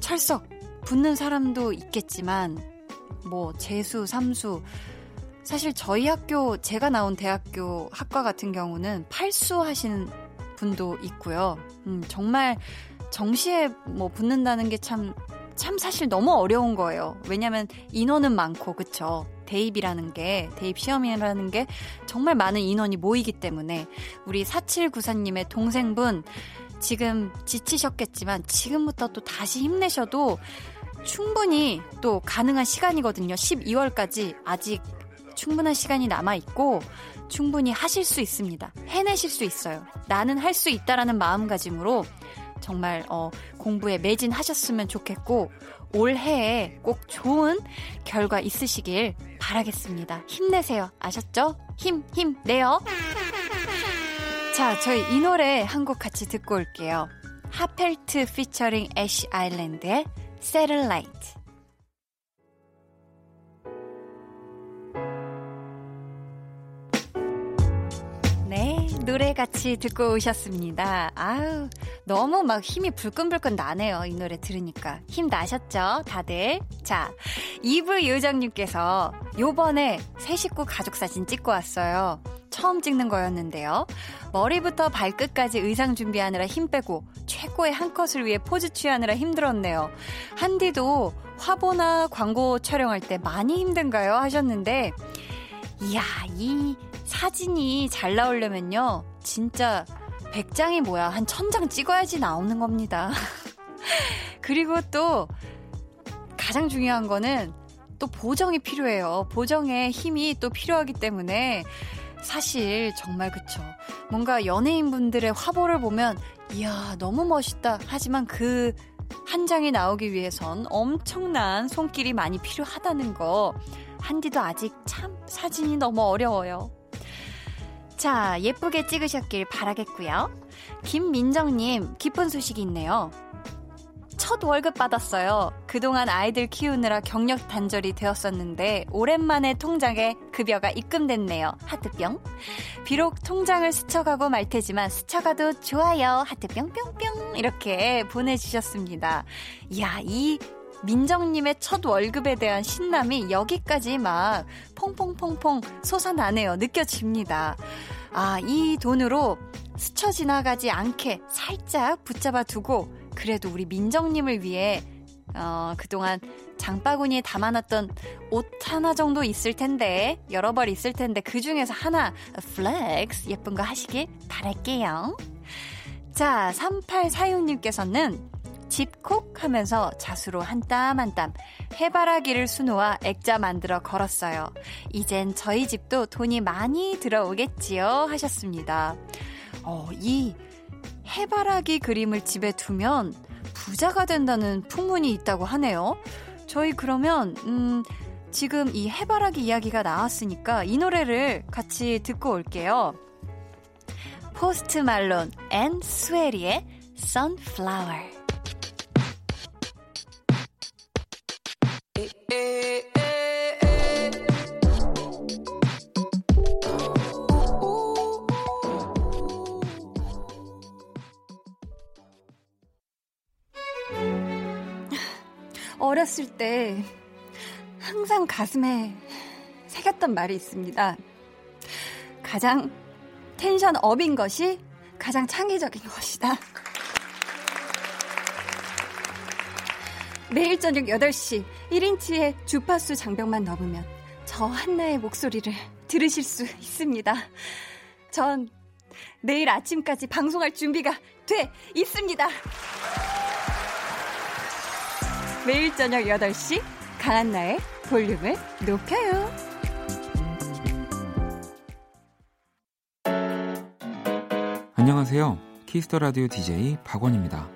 [0.00, 0.48] 철석
[0.84, 2.58] 붙는 사람도 있겠지만,
[3.24, 4.62] 뭐, 재수, 삼수,
[5.44, 10.25] 사실 저희 학교, 제가 나온 대학교 학과 같은 경우는 팔수 하시는
[10.56, 11.58] 분도 있고요.
[11.86, 12.56] 음, 정말
[13.10, 15.14] 정시에 뭐 붙는다는 게 참,
[15.54, 17.16] 참 사실 너무 어려운 거예요.
[17.28, 19.26] 왜냐면 인원은 많고, 그쵸?
[19.46, 21.66] 대입이라는 게, 대입 시험이라는 게
[22.06, 23.86] 정말 많은 인원이 모이기 때문에
[24.26, 26.24] 우리 4794님의 동생분
[26.80, 30.38] 지금 지치셨겠지만 지금부터 또 다시 힘내셔도
[31.04, 33.34] 충분히 또 가능한 시간이거든요.
[33.34, 34.82] 12월까지 아직
[35.34, 36.80] 충분한 시간이 남아있고
[37.28, 38.72] 충분히 하실 수 있습니다.
[38.88, 39.84] 해내실 수 있어요.
[40.08, 42.04] 나는 할 수 있다라는 마음가짐으로
[42.60, 45.50] 정말 어, 공부에 매진하셨으면 좋겠고
[45.94, 47.58] 올해에 꼭 좋은
[48.04, 50.22] 결과 있으시길 바라겠습니다.
[50.26, 50.90] 힘내세요.
[50.98, 51.56] 아셨죠?
[51.76, 52.80] 힘, 힘, 내요.
[54.56, 57.08] 자, 저희 이 노래 한 곡 같이 듣고 올게요.
[57.50, 60.04] 하펠트 피처링 애쉬 아일랜드의
[60.40, 61.35] Satellite.
[69.06, 71.12] 노래 같이 듣고 오셨습니다.
[71.14, 71.70] 아유,
[72.04, 74.02] 너무 막 힘이 불끈불끈 나네요.
[74.04, 74.98] 이 노래 들으니까.
[75.06, 76.02] 힘 나셨죠?
[76.04, 76.58] 다들?
[76.82, 77.12] 자,
[77.62, 82.20] 이브 요정님께서 요번에 새 식구 가족 사진 찍고 왔어요.
[82.50, 83.86] 처음 찍는 거였는데요.
[84.32, 89.88] 머리부터 발끝까지 의상 준비하느라 힘 빼고 최고의 한 컷을 위해 포즈 취하느라 힘들었네요.
[90.36, 94.14] 한디도 화보나 광고 촬영할 때 많이 힘든가요?
[94.14, 94.90] 하셨는데,
[95.82, 96.02] 이야,
[96.36, 96.74] 이
[97.06, 99.04] 사진이 잘 나오려면요.
[99.22, 99.84] 진짜
[100.32, 101.08] 100장이 뭐야.
[101.08, 103.10] 한 1000장 찍어야지 나오는 겁니다.
[104.40, 105.28] 그리고 또
[106.36, 107.52] 가장 중요한 거는
[107.98, 109.28] 또 보정이 필요해요.
[109.32, 111.64] 보정에 힘이 또 필요하기 때문에
[112.22, 113.62] 사실 정말 그쵸.
[114.10, 116.18] 뭔가 연예인분들의 화보를 보면
[116.52, 117.78] 이야 너무 멋있다.
[117.86, 118.72] 하지만 그
[119.26, 123.54] 한 장이 나오기 위해선 엄청난 손길이 많이 필요하다는 거
[124.00, 126.70] 한디도 아직 참 사진이 너무 어려워요.
[127.96, 130.30] 자, 예쁘게 찍으셨길 바라겠고요.
[130.84, 133.10] 김민정님, 기쁜 소식이 있네요.
[134.16, 135.52] 첫 월급 받았어요.
[135.66, 141.52] 그동안 아이들 키우느라 경력 단절이 되었었는데 오랜만에 통장에 급여가 입금됐네요.
[141.64, 142.18] 하트뿅.
[142.84, 146.24] 비록 통장을 스쳐가고 말 테지만 스쳐가도 좋아요.
[146.26, 149.24] 하트 뿅뿅뿅 이렇게 보내주셨습니다.
[149.70, 150.38] 이야 이
[150.86, 156.56] 민정님의 첫 월급에 대한 신남이 여기까지 막 퐁퐁퐁퐁 솟아나네요.
[156.56, 157.56] 느껴집니다.
[158.12, 159.36] 아, 이 돈으로
[159.76, 164.82] 스쳐 지나가지 않게 살짝 붙잡아 두고 그래도 우리 민정님을 위해
[165.34, 166.20] 어, 그동안
[166.56, 167.90] 장바구니에 담아놨던
[168.30, 172.14] 옷 하나 정도 있을 텐데, 여러 벌 있을 텐데, 그 중에서 하나,
[172.54, 175.16] flex, 예쁜 거 하시길 바랄게요.
[176.14, 178.18] 자, 3846님께서는
[178.76, 181.32] 집콕 하면서 자수로 한 땀 한 땀
[181.80, 184.52] 해바라기를 수놓아 액자 만들어 걸었어요.
[184.92, 187.86] 이젠 저희 집도 돈이 많이 들어오겠지요?
[188.10, 188.94] 하셨습니다.
[189.62, 190.34] 어, 이
[191.06, 193.14] 해바라기 그림을 집에 두면
[193.54, 195.96] 부자가 된다는 풍문이 있다고 하네요.
[196.46, 197.82] 저희 그러면, 음,
[198.30, 202.94] 지금 이 해바라기 이야기가 나왔으니까 이 노래를 같이 듣고 올게요.
[204.34, 206.66] 포스트 말론 앤 스웨리의
[206.98, 208.15] Sunflower.
[225.78, 226.82] 어렸을 때
[227.78, 228.94] 항상 가슴에
[229.66, 230.96] 새겼던 말이 있습니다.
[232.22, 232.70] 가장
[233.36, 234.58] 텐션 업인 것이
[234.98, 236.36] 가장 창의적인 것이다.
[240.32, 243.84] 매일 저녁 8시 1인치의 주파수 장벽만 넘으면
[244.24, 245.52] 저 한나의 목소리를
[245.86, 247.14] 들으실 수 있습니다.
[248.10, 248.48] 전
[249.20, 252.28] 내일 아침까지 방송할 준비가 돼 있습니다.
[255.46, 256.60] 매일 저녁 8시
[256.98, 257.58] 강한나의
[257.88, 259.30] 볼륨을 높여요.
[264.74, 265.38] 안녕하세요.
[265.66, 267.55] 키스 더 라디오 DJ 박원입니다.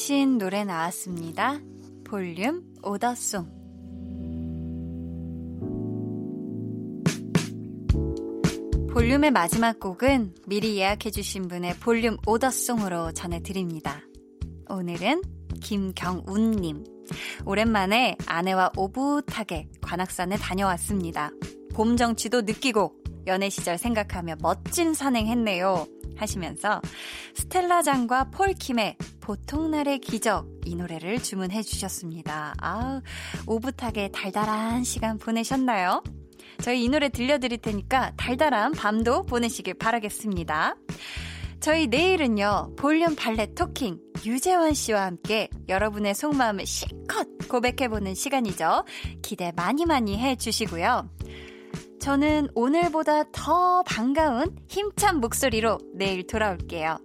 [0.00, 1.60] 주문하신 노래 나왔습니다.
[2.04, 3.44] 볼륨 오더송.
[8.92, 14.00] 볼륨의 마지막 곡은 미리 예약해주신 분의 볼륨 오더송으로 전해드립니다.
[14.70, 15.20] 오늘은
[15.60, 16.82] 김경운님.
[17.44, 21.30] 오랜만에 아내와 오붓하게 관악산에 다녀왔습니다.
[21.74, 22.94] 봄 정취도 느끼고
[23.26, 25.86] 연애 시절 생각하며 멋진 산행했네요.
[26.20, 26.80] 하시면서
[27.34, 32.54] 스텔라 장과 폴 킴의 보통날의 기적 이 노래를 주문해 주셨습니다.
[32.60, 33.00] 아,
[33.46, 36.02] 오붓하게 달달한 시간 보내셨나요?
[36.60, 40.76] 저희 이 노래 들려드릴 테니까 달달한 밤도 보내시길 바라겠습니다.
[41.60, 48.84] 저희 내일은요, 볼륨 발레 토킹 유재환 씨와 함께 여러분의 속마음을 실컷 고백해보는 시간이죠.
[49.20, 51.10] 기대 많이 많이 해주시고요.
[52.00, 56.96] 저는 오늘보다 더 반가운 힘찬 목소리로 내일 돌아올게요.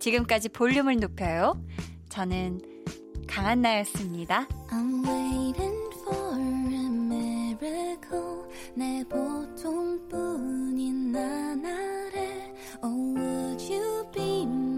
[0.00, 1.54] 지금까지 볼륨을 높여요.
[2.08, 2.60] 저는
[3.28, 4.48] 강한나였습니다.
[4.70, 8.40] I'm waiting for a miracle.
[8.74, 14.69] 내 보통뿐인 나날에 Oh, would you be my